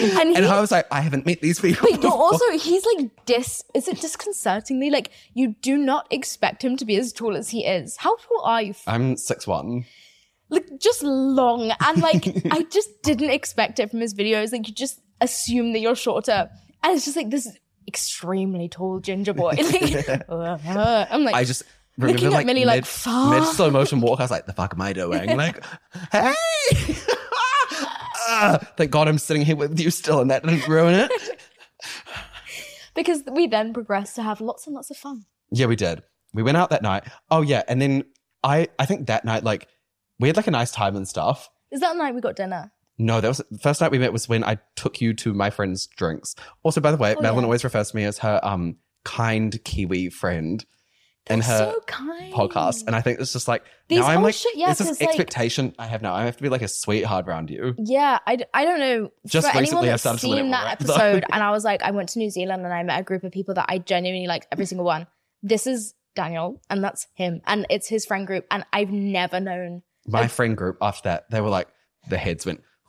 And, 0.18 0.36
he, 0.36 0.44
I 0.44 0.60
was 0.60 0.70
like, 0.70 0.86
I 0.90 1.00
haven't 1.00 1.26
met 1.26 1.40
these 1.40 1.60
people. 1.60 1.88
But 1.90 2.02
you're 2.02 2.12
also 2.12 2.50
he's 2.58 2.84
like 2.96 3.10
dis 3.26 3.62
is 3.74 3.88
it 3.88 4.00
disconcertingly 4.00 4.90
like 4.90 5.10
you 5.34 5.54
do 5.62 5.76
not 5.76 6.06
expect 6.10 6.62
him 6.64 6.76
to 6.76 6.84
be 6.84 6.96
as 6.96 7.12
tall 7.12 7.36
as 7.36 7.50
he 7.50 7.64
is. 7.66 7.96
How 7.96 8.16
tall 8.16 8.42
are 8.42 8.62
you? 8.62 8.74
I'm 8.86 9.16
six 9.16 9.46
one. 9.46 9.84
Like 10.50 10.66
just 10.78 11.02
long 11.02 11.72
and 11.80 12.02
like 12.02 12.26
I 12.50 12.62
just 12.62 13.02
didn't 13.02 13.30
expect 13.30 13.78
it 13.80 13.90
from 13.90 14.00
his 14.00 14.14
videos. 14.14 14.52
Like 14.52 14.68
you 14.68 14.74
just 14.74 15.00
assume 15.20 15.72
that 15.72 15.80
you're 15.80 15.96
shorter. 15.96 16.48
And 16.82 16.96
it's 16.96 17.04
just 17.04 17.16
like 17.16 17.30
this 17.30 17.48
extremely 17.86 18.68
tall 18.68 19.00
ginger 19.00 19.34
boy. 19.34 19.56
Like, 19.58 20.08
uh, 20.28 21.06
I'm 21.10 21.24
like 21.24 21.34
I 21.34 21.44
just 21.44 21.64
Looking 21.98 22.14
remember 22.14 22.26
at 22.36 22.38
like 22.38 22.46
Millie 22.46 22.64
like, 22.64 22.86
"Fuck." 22.86 23.30
mid 23.30 23.44
slow 23.44 23.70
motion 23.70 24.00
walk. 24.00 24.20
I 24.20 24.22
was 24.22 24.30
like, 24.30 24.46
"The 24.46 24.52
fuck 24.52 24.72
am 24.72 24.80
I 24.80 24.92
doing?" 24.92 25.36
Like, 25.36 25.64
hey, 26.12 26.34
Ah, 28.28 28.58
thank 28.76 28.90
God 28.90 29.08
I'm 29.08 29.18
sitting 29.18 29.42
here 29.44 29.56
with 29.56 29.80
you 29.80 29.90
still, 29.90 30.20
and 30.20 30.30
that 30.30 30.44
didn't 30.44 30.68
ruin 30.68 30.94
it. 30.94 31.10
because 32.94 33.22
we 33.30 33.46
then 33.46 33.72
progressed 33.72 34.14
to 34.16 34.22
have 34.22 34.40
lots 34.40 34.66
and 34.66 34.74
lots 34.74 34.90
of 34.90 34.96
fun. 34.96 35.24
Yeah, 35.50 35.66
we 35.66 35.76
did. 35.76 36.02
We 36.34 36.42
went 36.42 36.56
out 36.56 36.70
that 36.70 36.82
night. 36.82 37.04
Oh 37.30 37.40
yeah, 37.42 37.62
and 37.68 37.80
then 37.80 38.04
I 38.44 38.68
I 38.78 38.86
think 38.86 39.06
that 39.06 39.24
night 39.24 39.44
like 39.44 39.68
we 40.20 40.28
had 40.28 40.36
like 40.36 40.46
a 40.46 40.50
nice 40.52 40.70
time 40.70 40.94
and 40.96 41.08
stuff. 41.08 41.48
Is 41.70 41.80
that 41.80 41.92
the 41.94 41.98
night 41.98 42.14
we 42.14 42.20
got 42.20 42.36
dinner? 42.36 42.70
No, 42.98 43.20
that 43.20 43.28
was 43.28 43.40
the 43.50 43.58
first 43.58 43.80
night 43.80 43.90
we 43.92 43.98
met 43.98 44.12
was 44.12 44.28
when 44.28 44.42
I 44.44 44.58
took 44.76 45.00
you 45.00 45.14
to 45.14 45.32
my 45.32 45.50
friend's 45.50 45.86
drinks. 45.86 46.34
Also, 46.64 46.80
by 46.80 46.90
the 46.90 46.96
way, 46.96 47.14
Oh, 47.16 47.20
Madeline 47.22 47.42
yeah. 47.42 47.46
always 47.46 47.64
refers 47.64 47.90
to 47.90 47.96
me 47.96 48.04
as 48.04 48.18
her 48.18 48.40
um 48.42 48.76
kind 49.04 49.62
Kiwi 49.64 50.10
friend 50.10 50.64
They're 51.28 51.42
her 51.42 51.74
so 51.74 51.80
podcast. 52.32 52.86
And 52.86 52.96
I 52.96 53.00
think 53.00 53.20
it's 53.20 53.32
just 53.32 53.48
like 53.48 53.64
These- 53.88 54.00
now 54.00 54.06
I'm 54.08 54.18
oh, 54.20 54.22
like 54.24 54.34
shit, 54.34 54.56
yeah, 54.56 54.66
there's 54.66 54.78
this 54.78 54.88
'cause, 54.88 55.00
like- 55.00 55.08
expectation 55.10 55.74
I 55.78 55.86
have 55.86 56.02
now. 56.02 56.14
I 56.14 56.24
have 56.24 56.36
to 56.36 56.42
be 56.42 56.48
like 56.48 56.62
a 56.62 56.68
sweetheart 56.68 57.26
around 57.28 57.50
you. 57.50 57.74
Yeah, 57.78 58.18
I, 58.26 58.38
I 58.54 58.64
don't 58.64 58.80
know. 58.80 59.10
Just 59.26 59.50
For 59.52 59.58
recently 59.58 59.88
I 59.88 59.92
that's 59.92 60.02
started 60.02 60.20
to 60.20 60.26
seen 60.26 60.50
that 60.50 60.78
though. 60.80 60.94
episode, 60.94 61.24
and 61.32 61.42
I 61.42 61.50
was 61.50 61.64
like, 61.64 61.82
I 61.82 61.90
went 61.90 62.08
to 62.10 62.18
New 62.18 62.30
Zealand 62.30 62.64
and 62.64 62.72
I 62.72 62.82
met 62.82 63.00
a 63.00 63.04
group 63.04 63.24
of 63.24 63.32
people 63.32 63.54
that 63.54 63.66
I 63.68 63.78
genuinely 63.78 64.26
like 64.26 64.46
every 64.52 64.66
single 64.66 64.84
one. 64.86 65.06
This 65.42 65.66
is 65.66 65.94
Daniel, 66.16 66.60
and 66.70 66.82
that's 66.82 67.06
him, 67.14 67.40
and 67.46 67.66
it's 67.70 67.88
his 67.88 68.04
friend 68.06 68.26
group, 68.26 68.44
and 68.50 68.64
I've 68.72 68.90
never 68.90 69.38
known. 69.40 69.82
My 70.06 70.26
friend 70.26 70.56
group 70.56 70.78
after 70.80 71.08
that, 71.10 71.30
they 71.30 71.40
were 71.40 71.48
like 71.50 71.68
the 72.08 72.16
heads 72.18 72.44
went 72.46 72.62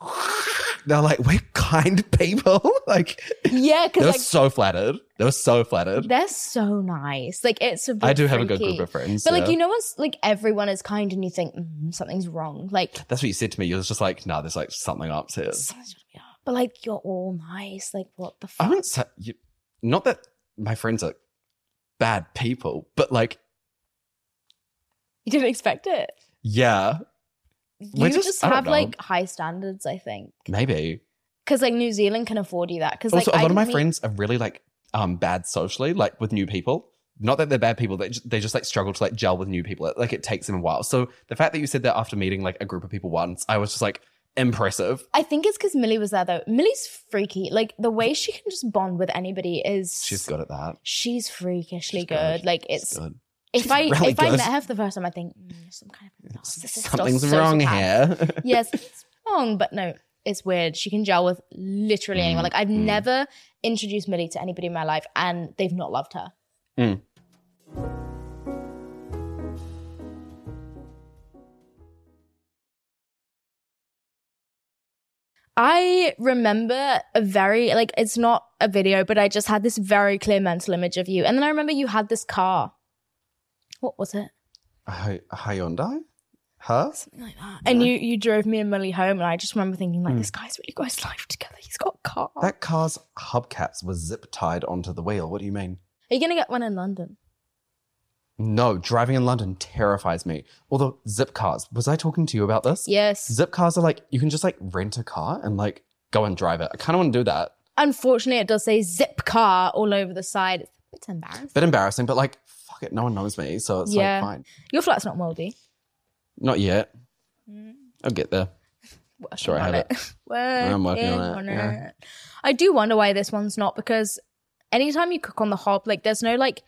they're 0.86 1.00
like, 1.00 1.18
we're 1.20 1.40
kind 1.52 2.08
people. 2.12 2.72
like 2.86 3.20
Yeah, 3.50 3.88
they're 3.92 4.06
like 4.08 4.20
so 4.20 4.48
flattered. 4.50 4.96
They 5.18 5.24
were 5.24 5.32
so 5.32 5.64
flattered. 5.64 6.08
they're 6.08 6.28
so 6.28 6.80
nice. 6.80 7.44
Like 7.44 7.58
it's 7.60 7.88
a 7.88 7.96
I 8.02 8.12
do 8.12 8.26
have 8.26 8.40
a 8.40 8.44
good 8.46 8.58
group 8.58 8.80
of 8.80 8.90
friends. 8.90 9.24
But 9.24 9.32
like 9.34 9.48
you 9.48 9.56
know, 9.56 9.68
once 9.68 9.94
like 9.98 10.16
everyone 10.22 10.68
is 10.68 10.82
kind, 10.82 11.12
and 11.12 11.22
you 11.24 11.30
think 11.30 11.54
mm, 11.54 11.94
something's 11.94 12.26
wrong. 12.28 12.68
Like 12.72 12.94
That's 13.08 13.22
what 13.22 13.28
you 13.28 13.34
said 13.34 13.52
to 13.52 13.60
me. 13.60 13.66
You 13.66 13.76
was 13.76 13.88
just 13.88 14.00
like, 14.00 14.24
nah, 14.26 14.40
there's 14.40 14.56
like 14.56 14.70
something 14.70 15.10
up 15.10 15.30
here. 15.32 15.52
something's 15.52 15.94
gonna 15.94 16.04
be 16.12 16.18
up. 16.18 16.24
But 16.44 16.54
like 16.54 16.86
you're 16.86 16.96
all 16.96 17.38
nice. 17.52 17.92
Like 17.92 18.06
what 18.16 18.40
the 18.40 18.46
I 18.46 18.50
fuck? 18.50 18.68
wouldn't 18.68 18.86
say 18.86 19.04
you, 19.18 19.34
not 19.82 20.04
that 20.04 20.20
my 20.56 20.74
friends 20.74 21.02
are 21.02 21.14
bad 21.98 22.32
people, 22.34 22.88
but 22.96 23.12
like, 23.12 23.38
You 25.24 25.32
didn't 25.32 25.48
expect 25.48 25.86
it. 25.86 26.10
yeah, 26.42 26.98
You 27.80 28.10
just, 28.10 28.26
just- 28.26 28.42
have 28.42 28.66
like 28.66 28.96
high 29.00 29.24
standards, 29.24 29.86
I 29.86 29.98
think. 29.98 30.32
maybe. 30.48 31.00
Because 31.46 31.62
like 31.62 31.74
New 31.74 31.90
Zealand 31.92 32.26
can 32.28 32.38
afford 32.38 32.70
you 32.70 32.80
that. 32.80 32.92
Because 32.92 33.12
like 33.12 33.26
Also, 33.26 33.32
a 33.32 33.40
lot 33.42 33.50
of 33.50 33.54
my 33.56 33.64
meet- 33.64 33.72
friends 33.72 33.98
are 34.00 34.10
really 34.10 34.38
like 34.38 34.62
um 34.94 35.16
bad 35.16 35.46
socially, 35.46 35.92
like 35.94 36.20
with 36.20 36.32
new 36.32 36.46
people. 36.46 36.86
Not 37.22 37.36
that 37.38 37.48
they're 37.50 37.58
bad 37.58 37.76
people, 37.76 37.96
they 37.98 38.08
just, 38.10 38.28
they 38.30 38.40
just 38.40 38.54
like 38.54 38.64
struggle 38.64 38.92
to 38.94 39.02
like 39.02 39.14
gel 39.14 39.36
with 39.36 39.48
new 39.48 39.62
people. 39.62 39.92
Like 39.96 40.12
it 40.12 40.22
takes 40.22 40.46
them 40.46 40.56
a 40.56 40.60
while. 40.60 40.82
So 40.82 41.08
the 41.28 41.36
fact 41.36 41.52
that 41.52 41.58
you 41.60 41.66
said 41.66 41.82
that 41.82 41.96
after 41.96 42.16
meeting 42.16 42.42
like 42.42 42.56
a 42.60 42.64
group 42.64 42.82
of 42.84 42.90
people 42.90 43.10
once, 43.10 43.44
I 43.48 43.58
was 43.58 43.70
just 43.70 43.82
like 43.82 44.00
impressive. 44.36 45.02
I 45.12 45.22
think 45.22 45.44
it's 45.44 45.58
because 45.58 45.74
Millie 45.74 45.98
was 45.98 46.12
there 46.12 46.24
though. 46.24 46.40
Millie's 46.46 46.86
freaky. 47.10 47.48
Like 47.50 47.74
the 47.78 47.90
way 47.90 48.14
she 48.14 48.32
can 48.32 48.42
just 48.48 48.70
bond 48.72 48.98
with 48.98 49.10
anybody 49.14 49.60
is 49.64 50.02
She's 50.04 50.24
good 50.26 50.40
at 50.40 50.48
that. 50.48 50.76
She's 50.82 51.28
freakishly 51.28 52.00
She's 52.00 52.06
good. 52.06 52.38
good. 52.40 52.44
Like 52.46 52.64
it's 52.70 52.96
good. 52.96 53.18
If 53.52 53.70
I 53.70 53.82
really 53.82 54.12
if 54.12 54.20
I 54.20 54.30
met 54.30 54.40
her 54.40 54.60
for 54.60 54.68
the 54.68 54.76
first 54.76 54.94
time, 54.94 55.06
I 55.06 55.10
think 55.10 55.34
mm, 55.36 55.52
some 55.70 55.88
kind 55.88 56.10
of 56.24 56.32
narcissist 56.42 56.68
Something's 56.68 57.26
wrong 57.28 57.60
sociopath. 57.60 58.18
here. 58.18 58.28
yes, 58.44 58.68
it's 58.72 59.04
wrong, 59.28 59.58
but 59.58 59.72
no, 59.72 59.94
it's 60.24 60.44
weird. 60.44 60.76
She 60.76 60.90
can 60.90 61.04
gel 61.04 61.24
with 61.24 61.40
literally 61.52 62.22
anyone. 62.22 62.42
Mm, 62.42 62.44
Like 62.44 62.54
I've 62.54 62.68
mm. 62.68 62.84
never 62.84 63.26
introduced 63.62 64.08
Millie 64.08 64.28
to 64.28 64.40
anybody 64.40 64.68
in 64.68 64.72
my 64.72 64.84
life, 64.84 65.04
and 65.16 65.54
they've 65.58 65.72
not 65.72 65.90
loved 65.90 66.12
her. 66.14 66.28
Mm. 66.78 67.00
I 75.56 76.14
remember 76.18 77.02
a 77.14 77.20
very 77.20 77.74
like 77.74 77.92
it's 77.98 78.16
not 78.16 78.46
a 78.60 78.68
video, 78.68 79.04
but 79.04 79.18
I 79.18 79.28
just 79.28 79.48
had 79.48 79.62
this 79.62 79.76
very 79.76 80.18
clear 80.18 80.40
mental 80.40 80.72
image 80.72 80.96
of 80.96 81.08
you, 81.08 81.24
and 81.24 81.36
then 81.36 81.42
I 81.42 81.48
remember 81.48 81.72
you 81.72 81.88
had 81.88 82.08
this 82.08 82.24
car. 82.24 82.72
What 83.80 83.98
was 83.98 84.14
it? 84.14 84.28
A 84.86 84.90
Hy- 84.92 85.20
Hyundai? 85.32 86.00
Huh? 86.58 86.92
Something 86.92 87.22
like 87.22 87.36
that. 87.38 87.60
And 87.64 87.82
you 87.82 87.94
you 87.94 88.18
drove 88.18 88.44
me 88.44 88.58
and 88.58 88.70
Millie 88.70 88.90
home, 88.90 89.12
and 89.18 89.22
I 89.24 89.36
just 89.38 89.54
remember 89.54 89.76
thinking 89.78 90.02
like, 90.02 90.14
Mm. 90.14 90.18
this 90.18 90.30
guy's 90.30 90.58
really 90.58 90.74
got 90.74 90.84
his 90.84 91.02
life 91.04 91.26
together. 91.26 91.54
He's 91.58 91.78
got 91.78 91.96
a 92.04 92.08
car. 92.08 92.30
That 92.42 92.60
car's 92.60 92.98
hubcaps 93.18 93.82
were 93.82 93.94
zip 93.94 94.26
tied 94.30 94.64
onto 94.64 94.92
the 94.92 95.02
wheel. 95.02 95.30
What 95.30 95.38
do 95.40 95.46
you 95.46 95.52
mean? 95.52 95.78
Are 96.10 96.14
you 96.14 96.20
gonna 96.20 96.34
get 96.34 96.50
one 96.50 96.62
in 96.62 96.74
London? 96.74 97.16
No, 98.38 98.78
driving 98.78 99.16
in 99.16 99.24
London 99.26 99.54
terrifies 99.56 100.24
me. 100.24 100.44
Although 100.70 100.98
zip 101.08 101.34
cars, 101.34 101.66
was 101.72 101.86
I 101.86 101.96
talking 101.96 102.24
to 102.26 102.36
you 102.36 102.44
about 102.44 102.62
this? 102.62 102.86
Yes. 102.88 103.30
Zip 103.30 103.50
cars 103.50 103.76
are 103.76 103.82
like 103.82 104.00
you 104.10 104.18
can 104.18 104.30
just 104.30 104.44
like 104.44 104.56
rent 104.60 104.96
a 104.98 105.04
car 105.04 105.40
and 105.42 105.56
like 105.56 105.84
go 106.10 106.24
and 106.24 106.36
drive 106.36 106.60
it. 106.60 106.70
I 106.72 106.76
kind 106.78 106.94
of 106.94 107.00
want 107.00 107.12
to 107.12 107.18
do 107.20 107.24
that. 107.24 107.52
Unfortunately, 107.78 108.40
it 108.40 108.48
does 108.48 108.64
say 108.64 108.82
zip 108.82 109.24
car 109.24 109.70
all 109.74 109.92
over 109.94 110.12
the 110.14 110.22
side. 110.22 110.62
It's 110.62 111.06
a 111.08 111.12
bit 111.12 111.14
embarrassing. 111.14 111.50
Bit 111.54 111.64
embarrassing, 111.64 112.06
but 112.06 112.16
like 112.16 112.38
it, 112.82 112.92
no 112.92 113.02
one 113.04 113.14
knows 113.14 113.38
me, 113.38 113.58
so 113.58 113.82
it's 113.82 113.94
Yeah. 113.94 114.20
like 114.20 114.22
fine. 114.22 114.44
Your 114.72 114.82
flat's 114.82 115.04
not 115.04 115.16
moldy. 115.16 115.56
Not 116.38 116.60
yet. 116.60 116.90
Mm. 117.50 117.74
I'll 118.04 118.10
get 118.10 118.30
there. 118.30 118.48
Working 119.20 119.36
Sure, 119.36 119.58
I 119.58 119.64
have 119.64 119.74
it. 119.74 119.88
working 120.26 120.72
I'm 120.74 120.84
working 120.84 121.12
on 121.12 121.48
it, 121.48 121.52
yeah. 121.52 121.88
it. 121.88 121.94
I 122.42 122.52
do 122.52 122.72
wonder 122.72 122.96
why 122.96 123.12
this 123.12 123.30
one's 123.30 123.58
not 123.58 123.76
because 123.76 124.18
anytime 124.72 125.12
you 125.12 125.20
cook 125.20 125.40
on 125.40 125.50
the 125.50 125.56
hob, 125.56 125.86
like 125.86 126.02
there's 126.02 126.22
no 126.22 126.36
like, 126.36 126.62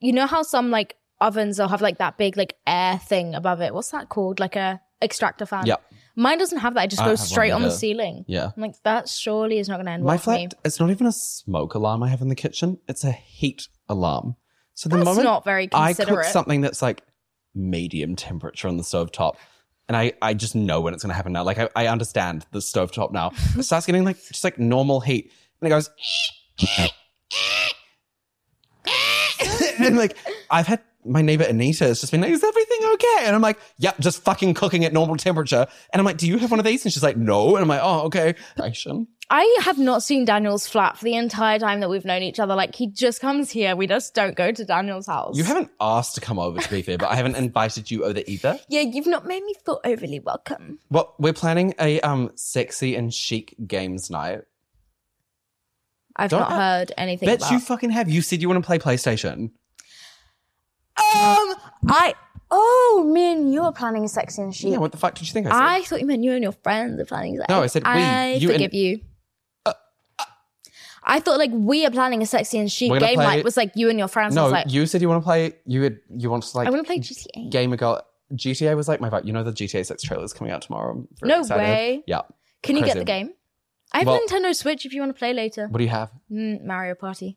you 0.00 0.12
know 0.12 0.26
how 0.26 0.42
some 0.42 0.70
like 0.70 0.96
ovens 1.20 1.58
will 1.58 1.68
have 1.68 1.80
like 1.80 1.98
that 1.98 2.18
big 2.18 2.36
like 2.36 2.56
air 2.66 2.98
thing 2.98 3.34
above 3.34 3.60
it. 3.62 3.72
What's 3.72 3.90
that 3.90 4.10
called? 4.10 4.38
Like 4.40 4.56
a 4.56 4.80
extractor 5.00 5.46
fan. 5.46 5.66
Yeah. 5.66 5.76
Mine 6.16 6.38
doesn't 6.38 6.58
have 6.58 6.74
that. 6.74 6.84
It 6.84 6.90
just 6.90 7.02
I 7.02 7.06
goes 7.06 7.20
straight 7.20 7.50
on 7.50 7.62
the 7.62 7.70
ceiling. 7.70 8.24
Yeah. 8.28 8.50
I'm 8.56 8.62
like, 8.62 8.74
that 8.84 9.08
surely 9.08 9.58
is 9.58 9.68
not 9.68 9.76
going 9.76 9.86
to 9.86 9.92
end 9.92 10.04
My 10.04 10.10
well 10.12 10.18
flat, 10.18 10.54
it's 10.64 10.78
not 10.78 10.90
even 10.90 11.06
a 11.06 11.12
smoke 11.12 11.74
alarm 11.74 12.02
I 12.02 12.08
have 12.08 12.20
in 12.20 12.28
the 12.28 12.36
kitchen. 12.36 12.78
It's 12.86 13.02
a 13.02 13.10
heat 13.12 13.66
alarm. 13.88 14.36
So 14.74 14.88
the 14.88 14.96
That's 14.96 15.04
moment 15.04 15.24
not 15.24 15.44
very 15.44 15.68
I 15.72 15.94
cook 15.94 16.24
something 16.24 16.60
that's 16.60 16.82
like 16.82 17.02
medium 17.54 18.16
temperature 18.16 18.68
on 18.68 18.76
the 18.76 18.82
stovetop, 18.82 19.36
and 19.88 19.96
I, 19.96 20.12
I 20.20 20.34
just 20.34 20.56
know 20.56 20.80
when 20.80 20.94
it's 20.94 21.02
going 21.02 21.10
to 21.10 21.14
happen 21.14 21.32
now. 21.32 21.44
Like 21.44 21.58
I, 21.58 21.68
I 21.76 21.86
understand 21.86 22.44
the 22.50 22.58
stovetop 22.58 23.12
now. 23.12 23.32
It 23.56 23.62
starts 23.62 23.86
getting 23.86 24.04
like 24.04 24.16
just 24.16 24.42
like 24.42 24.58
normal 24.58 25.00
heat, 25.00 25.30
and 25.60 25.68
it 25.68 25.70
goes. 25.70 25.90
and 29.78 29.96
like 29.96 30.16
I've 30.50 30.66
had 30.66 30.80
my 31.04 31.22
neighbor 31.22 31.44
Anita 31.44 31.84
has 31.84 32.00
just 32.00 32.10
been 32.12 32.20
like, 32.20 32.30
"Is 32.30 32.42
everything 32.44 32.78
okay?" 32.94 33.24
And 33.26 33.34
I'm 33.34 33.42
like, 33.42 33.58
"Yep, 33.78 33.98
just 34.00 34.22
fucking 34.22 34.54
cooking 34.54 34.84
at 34.84 34.92
normal 34.92 35.16
temperature." 35.16 35.66
And 35.92 36.00
I'm 36.00 36.04
like, 36.04 36.16
"Do 36.18 36.26
you 36.26 36.38
have 36.38 36.50
one 36.50 36.60
of 36.60 36.66
these?" 36.66 36.84
And 36.84 36.92
she's 36.92 37.02
like, 37.02 37.16
"No." 37.16 37.56
And 37.56 37.62
I'm 37.62 37.68
like, 37.68 37.80
"Oh, 37.82 38.02
okay." 38.06 38.34
Patient. 38.56 39.08
I 39.30 39.58
have 39.62 39.78
not 39.78 40.02
seen 40.02 40.26
Daniel's 40.26 40.68
flat 40.68 40.98
for 40.98 41.04
the 41.04 41.14
entire 41.14 41.58
time 41.58 41.80
that 41.80 41.88
we've 41.88 42.04
known 42.04 42.22
each 42.22 42.38
other. 42.38 42.54
Like 42.54 42.74
he 42.74 42.88
just 42.88 43.20
comes 43.22 43.50
here. 43.50 43.74
We 43.74 43.86
just 43.86 44.14
don't 44.14 44.36
go 44.36 44.52
to 44.52 44.64
Daniel's 44.66 45.06
house. 45.06 45.36
You 45.36 45.44
haven't 45.44 45.70
asked 45.80 46.14
to 46.16 46.20
come 46.20 46.38
over, 46.38 46.60
to 46.60 46.70
be 46.70 46.82
fair, 46.82 46.98
but 46.98 47.08
I 47.10 47.16
haven't 47.16 47.36
invited 47.36 47.90
you 47.90 48.04
over 48.04 48.20
either. 48.26 48.58
Yeah, 48.68 48.82
you've 48.82 49.06
not 49.06 49.24
made 49.26 49.42
me 49.42 49.54
feel 49.64 49.80
overly 49.82 50.20
welcome. 50.20 50.78
Well, 50.90 51.14
we're 51.18 51.32
planning 51.32 51.74
a 51.80 52.00
um 52.02 52.32
sexy 52.34 52.96
and 52.96 53.12
chic 53.14 53.54
games 53.66 54.10
night. 54.10 54.42
I've 56.16 56.30
Don't 56.30 56.40
not 56.40 56.52
I- 56.52 56.56
heard 56.78 56.92
anything 56.98 57.26
Bet 57.26 57.38
about. 57.38 57.50
you 57.52 57.60
fucking 57.60 57.90
have. 57.90 58.08
You 58.10 58.20
said 58.22 58.40
you 58.42 58.48
want 58.48 58.62
to 58.62 58.66
play 58.66 58.78
PlayStation. 58.78 59.50
Um, 60.96 61.54
I 61.88 62.14
oh, 62.50 63.10
me 63.12 63.32
and 63.32 63.52
you 63.52 63.62
are 63.62 63.72
planning 63.72 64.04
a 64.04 64.08
sexy 64.08 64.42
and 64.42 64.54
chic. 64.54 64.72
Yeah, 64.72 64.78
what 64.78 64.92
the 64.92 64.98
fuck 64.98 65.14
did 65.14 65.26
you 65.26 65.32
think 65.32 65.46
I 65.46 65.50
said? 65.50 65.58
I 65.62 65.82
thought 65.82 66.00
you 66.00 66.06
meant 66.06 66.22
you 66.22 66.32
and 66.32 66.42
your 66.42 66.52
friends 66.52 67.00
are 67.00 67.04
planning 67.04 67.36
sexy. 67.36 67.52
No, 67.52 67.62
I 67.62 67.66
said 67.66 67.82
we. 67.84 67.90
I 67.90 68.32
You 68.34 68.48
and- 68.50 68.54
forgive 68.56 68.74
you. 68.74 69.00
I 71.06 71.20
thought 71.20 71.38
like 71.38 71.50
we 71.52 71.84
are 71.84 71.90
planning 71.90 72.22
a 72.22 72.26
sexy 72.26 72.58
and 72.58 72.72
chic 72.72 72.90
We're 72.90 72.98
gonna 72.98 73.10
game 73.12 73.16
play- 73.16 73.26
night 73.26 73.44
was 73.44 73.58
like 73.58 73.72
you 73.74 73.90
and 73.90 73.98
your 73.98 74.08
friends. 74.08 74.34
No, 74.34 74.44
was 74.44 74.52
like, 74.52 74.72
you 74.72 74.86
said 74.86 75.02
you 75.02 75.08
want 75.08 75.22
to 75.22 75.24
play. 75.24 75.52
You 75.66 75.82
had 75.82 75.98
you 76.16 76.30
want 76.30 76.44
to 76.44 76.56
like 76.56 76.66
I 76.66 76.70
want 76.70 76.82
to 76.82 76.86
play 76.86 76.98
GTA. 76.98 77.50
game 77.50 77.72
a 77.74 77.76
girl. 77.76 78.00
GTA 78.32 78.74
was 78.74 78.88
like 78.88 79.02
my 79.02 79.10
vibe. 79.10 79.26
You 79.26 79.34
know 79.34 79.42
the 79.44 79.52
GTA 79.52 79.84
Six 79.84 80.02
trailer 80.02 80.24
is 80.24 80.32
coming 80.32 80.50
out 80.50 80.62
tomorrow. 80.62 80.92
I'm 80.92 81.08
very 81.20 81.28
No 81.28 81.40
excited. 81.40 81.62
way. 81.62 82.04
Yeah. 82.06 82.22
Can 82.62 82.76
you 82.76 82.82
get 82.82 82.92
crazy. 82.92 82.98
the 83.00 83.04
game? 83.04 83.34
I 83.92 83.98
have 83.98 84.06
Well- 84.06 84.16
a 84.16 84.20
Nintendo 84.26 84.54
Switch 84.56 84.86
if 84.86 84.94
you 84.94 85.02
want 85.02 85.14
to 85.14 85.18
play 85.18 85.34
later. 85.34 85.68
What 85.68 85.76
do 85.78 85.84
you 85.84 85.90
have? 85.90 86.10
Mm, 86.32 86.64
Mario 86.64 86.94
Party. 86.94 87.36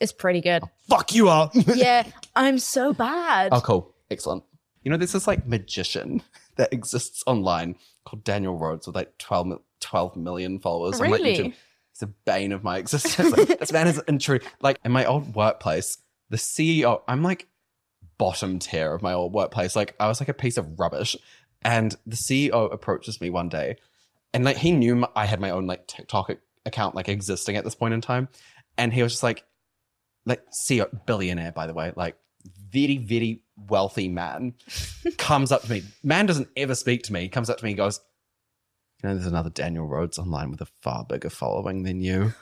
It's 0.00 0.12
pretty 0.12 0.40
good. 0.40 0.62
Fuck 0.88 1.14
you 1.14 1.28
up. 1.28 1.52
yeah, 1.74 2.06
I'm 2.36 2.58
so 2.58 2.92
bad. 2.92 3.50
oh, 3.52 3.60
cool. 3.60 3.94
Excellent. 4.10 4.44
You 4.82 4.90
know, 4.90 4.96
there's 4.96 5.12
this 5.12 5.26
like 5.26 5.46
magician 5.46 6.22
that 6.56 6.72
exists 6.72 7.22
online 7.26 7.76
called 8.04 8.24
Daniel 8.24 8.56
Rhodes 8.56 8.86
with 8.86 8.96
like 8.96 9.16
12, 9.18 9.60
12 9.80 10.16
million 10.16 10.58
followers 10.60 11.00
on 11.00 11.10
like 11.10 11.20
Really? 11.20 11.36
YouTube. 11.36 11.54
He's 11.92 12.02
a 12.02 12.06
bane 12.06 12.52
of 12.52 12.62
my 12.62 12.78
existence. 12.82 13.36
Like, 13.36 13.58
this 13.58 13.72
man 13.72 13.88
is 13.88 14.00
in 14.06 14.18
true. 14.18 14.40
Like 14.60 14.78
in 14.84 14.92
my 14.92 15.04
old 15.04 15.34
workplace, 15.34 15.98
the 16.30 16.36
CEO, 16.36 17.02
I'm 17.08 17.22
like 17.22 17.48
bottom 18.18 18.58
tier 18.58 18.94
of 18.94 19.02
my 19.02 19.12
old 19.12 19.32
workplace. 19.32 19.74
Like 19.74 19.94
I 19.98 20.06
was 20.06 20.20
like 20.20 20.28
a 20.28 20.34
piece 20.34 20.56
of 20.56 20.78
rubbish. 20.78 21.16
And 21.62 21.96
the 22.06 22.14
CEO 22.14 22.72
approaches 22.72 23.20
me 23.20 23.30
one 23.30 23.48
day 23.48 23.78
and 24.32 24.44
like 24.44 24.56
he 24.56 24.72
knew 24.72 25.06
I 25.16 25.26
had 25.26 25.40
my 25.40 25.50
own 25.50 25.66
like 25.66 25.86
TikTok 25.86 26.30
account 26.66 26.94
like 26.94 27.08
existing 27.08 27.56
at 27.56 27.64
this 27.64 27.74
point 27.74 27.94
in 27.94 28.00
time. 28.00 28.28
And 28.76 28.92
he 28.92 29.02
was 29.02 29.12
just 29.12 29.22
like, 29.22 29.44
like 30.28 30.44
CEO, 30.50 30.88
billionaire, 31.06 31.52
by 31.52 31.66
the 31.66 31.74
way, 31.74 31.92
like 31.96 32.16
very, 32.70 32.98
very 32.98 33.42
wealthy 33.68 34.08
man 34.08 34.54
comes 35.18 35.50
up 35.50 35.62
to 35.62 35.70
me. 35.70 35.82
Man 36.02 36.26
doesn't 36.26 36.48
ever 36.56 36.74
speak 36.74 37.02
to 37.04 37.12
me. 37.12 37.22
He 37.22 37.28
comes 37.28 37.50
up 37.50 37.58
to 37.58 37.64
me 37.64 37.70
and 37.70 37.76
goes, 37.76 38.00
You 39.02 39.08
know, 39.08 39.14
there's 39.14 39.26
another 39.26 39.50
Daniel 39.50 39.86
Rhodes 39.86 40.18
online 40.18 40.50
with 40.50 40.60
a 40.60 40.66
far 40.82 41.04
bigger 41.04 41.30
following 41.30 41.82
than 41.82 42.00
you. 42.00 42.32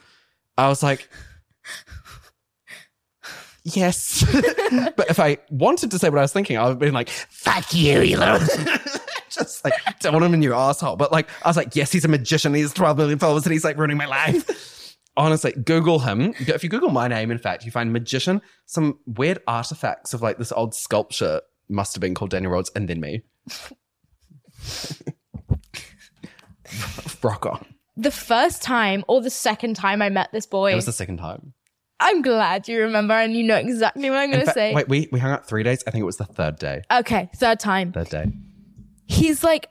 I 0.58 0.68
was 0.68 0.82
like, 0.82 1.08
Yes. 3.64 4.24
but 4.96 5.10
if 5.10 5.18
I 5.18 5.38
wanted 5.50 5.90
to 5.90 5.98
say 5.98 6.08
what 6.08 6.18
I 6.18 6.22
was 6.22 6.32
thinking, 6.32 6.56
I 6.56 6.62
would 6.64 6.70
have 6.70 6.78
been 6.78 6.94
like, 6.94 7.08
Fuck 7.08 7.74
you, 7.74 8.00
you 8.00 8.18
little. 8.18 8.40
just 9.36 9.64
like 9.64 9.74
don't 10.00 10.12
want 10.12 10.24
him 10.24 10.34
in 10.34 10.42
your 10.42 10.54
asshole. 10.54 10.96
But 10.96 11.12
like, 11.12 11.28
I 11.44 11.48
was 11.48 11.56
like, 11.56 11.76
yes, 11.76 11.92
he's 11.92 12.04
a 12.04 12.08
magician. 12.08 12.54
He 12.54 12.62
has 12.62 12.72
12 12.72 12.96
million 12.96 13.18
followers 13.18 13.44
and 13.44 13.52
he's 13.52 13.64
like 13.64 13.76
ruining 13.76 13.96
my 13.96 14.06
life. 14.06 14.85
Honestly, 15.16 15.52
Google 15.52 16.00
him. 16.00 16.34
If 16.38 16.62
you 16.62 16.68
Google 16.68 16.90
my 16.90 17.08
name, 17.08 17.30
in 17.30 17.38
fact, 17.38 17.64
you 17.64 17.70
find 17.70 17.92
magician, 17.92 18.42
some 18.66 18.98
weird 19.06 19.38
artifacts 19.46 20.12
of 20.12 20.20
like 20.20 20.38
this 20.38 20.52
old 20.52 20.74
sculpture 20.74 21.40
must 21.68 21.94
have 21.94 22.00
been 22.00 22.14
called 22.14 22.30
Daniel 22.30 22.52
Rhodes 22.52 22.70
and 22.76 22.88
then 22.88 23.00
me. 23.00 23.22
Rock 27.22 27.46
on. 27.46 27.64
The 27.96 28.10
first 28.10 28.62
time 28.62 29.04
or 29.08 29.22
the 29.22 29.30
second 29.30 29.74
time 29.74 30.02
I 30.02 30.10
met 30.10 30.30
this 30.32 30.46
boy, 30.46 30.72
It 30.72 30.76
was 30.76 30.86
the 30.86 30.92
second 30.92 31.16
time. 31.16 31.54
I'm 31.98 32.20
glad 32.20 32.68
you 32.68 32.82
remember 32.82 33.14
and 33.14 33.34
you 33.34 33.42
know 33.42 33.56
exactly 33.56 34.10
what 34.10 34.18
I'm 34.18 34.30
going 34.30 34.44
to 34.44 34.52
say. 34.52 34.74
Wait, 34.74 34.88
we, 34.88 35.08
we 35.10 35.18
hung 35.18 35.30
out 35.30 35.48
three 35.48 35.62
days. 35.62 35.82
I 35.86 35.90
think 35.90 36.02
it 36.02 36.06
was 36.06 36.18
the 36.18 36.26
third 36.26 36.58
day. 36.58 36.82
Okay, 36.90 37.30
third 37.36 37.58
time. 37.58 37.92
Third 37.92 38.10
day. 38.10 38.26
He's 39.06 39.42
like, 39.42 39.70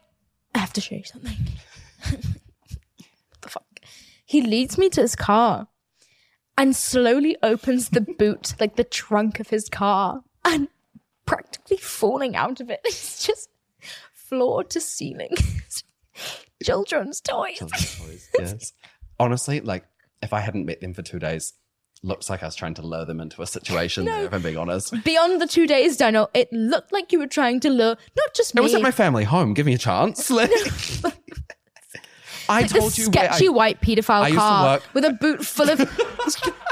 I 0.55 0.60
have 0.60 0.73
to 0.73 0.81
show 0.81 0.95
you 0.95 1.03
something. 1.03 1.38
what 4.25 4.38
the 4.38 4.41
fuck? 4.41 4.45
He 4.45 4.49
leads 4.49 4.77
me 4.77 4.89
to 4.89 5.01
his 5.01 5.15
car 5.15 5.67
and 6.57 6.75
slowly 6.75 7.38
opens 7.43 7.89
the 7.89 8.01
boot, 8.19 8.53
like 8.59 8.75
the 8.75 8.83
trunk 8.83 9.39
of 9.39 9.49
his 9.49 9.69
car, 9.69 10.21
and 10.43 10.67
practically 11.25 11.77
falling 11.77 12.35
out 12.35 12.59
of 12.61 12.69
it. 12.69 12.79
It's 12.85 13.25
just 13.25 13.49
floor 14.13 14.63
to 14.63 14.81
ceiling. 14.81 15.29
Children's 16.63 17.21
toys. 17.21 17.57
Children's 17.57 17.97
toys, 17.99 18.29
yes. 18.39 18.73
Honestly, 19.19 19.59
like 19.61 19.85
if 20.21 20.33
I 20.33 20.39
hadn't 20.39 20.65
met 20.65 20.81
them 20.81 20.93
for 20.93 21.01
two 21.03 21.19
days, 21.19 21.53
looks 22.01 22.29
like 22.29 22.41
I 22.41 22.45
was 22.47 22.55
trying 22.55 22.73
to 22.75 22.81
lure 22.81 23.05
them 23.05 23.19
into 23.19 23.41
a 23.41 23.47
situation. 23.47 24.05
there, 24.05 24.25
if 24.25 24.33
I'm 24.33 24.41
being 24.41 24.57
honest, 24.57 24.93
Beyond 25.03 25.41
the 25.41 25.47
two 25.47 25.67
days, 25.67 25.97
Daniel, 25.97 26.29
it 26.33 26.51
looked 26.51 26.91
like 26.91 27.11
you 27.11 27.19
were 27.19 27.27
trying 27.27 27.59
to 27.61 27.69
lure 27.69 27.97
not 28.17 28.33
just 28.33 28.55
me. 28.55 28.61
it 28.61 28.63
was 28.63 28.73
at 28.73 28.81
my 28.81 28.91
family 28.91 29.23
home. 29.25 29.53
Give 29.53 29.65
me 29.65 29.73
a 29.73 29.77
chance. 29.77 30.29
Like, 30.31 30.49
I 32.49 32.63
the 32.63 32.79
told 32.79 32.97
you 32.97 33.10
where 33.10 33.23
I, 33.23 33.27
sketchy 33.27 33.49
white 33.49 33.81
pedophile 33.81 34.21
I 34.21 34.27
used 34.27 34.36
to 34.36 34.39
car 34.39 34.79
with 34.93 35.05
a 35.05 35.13
boot 35.13 35.45
full 35.45 35.69
of 35.69 35.79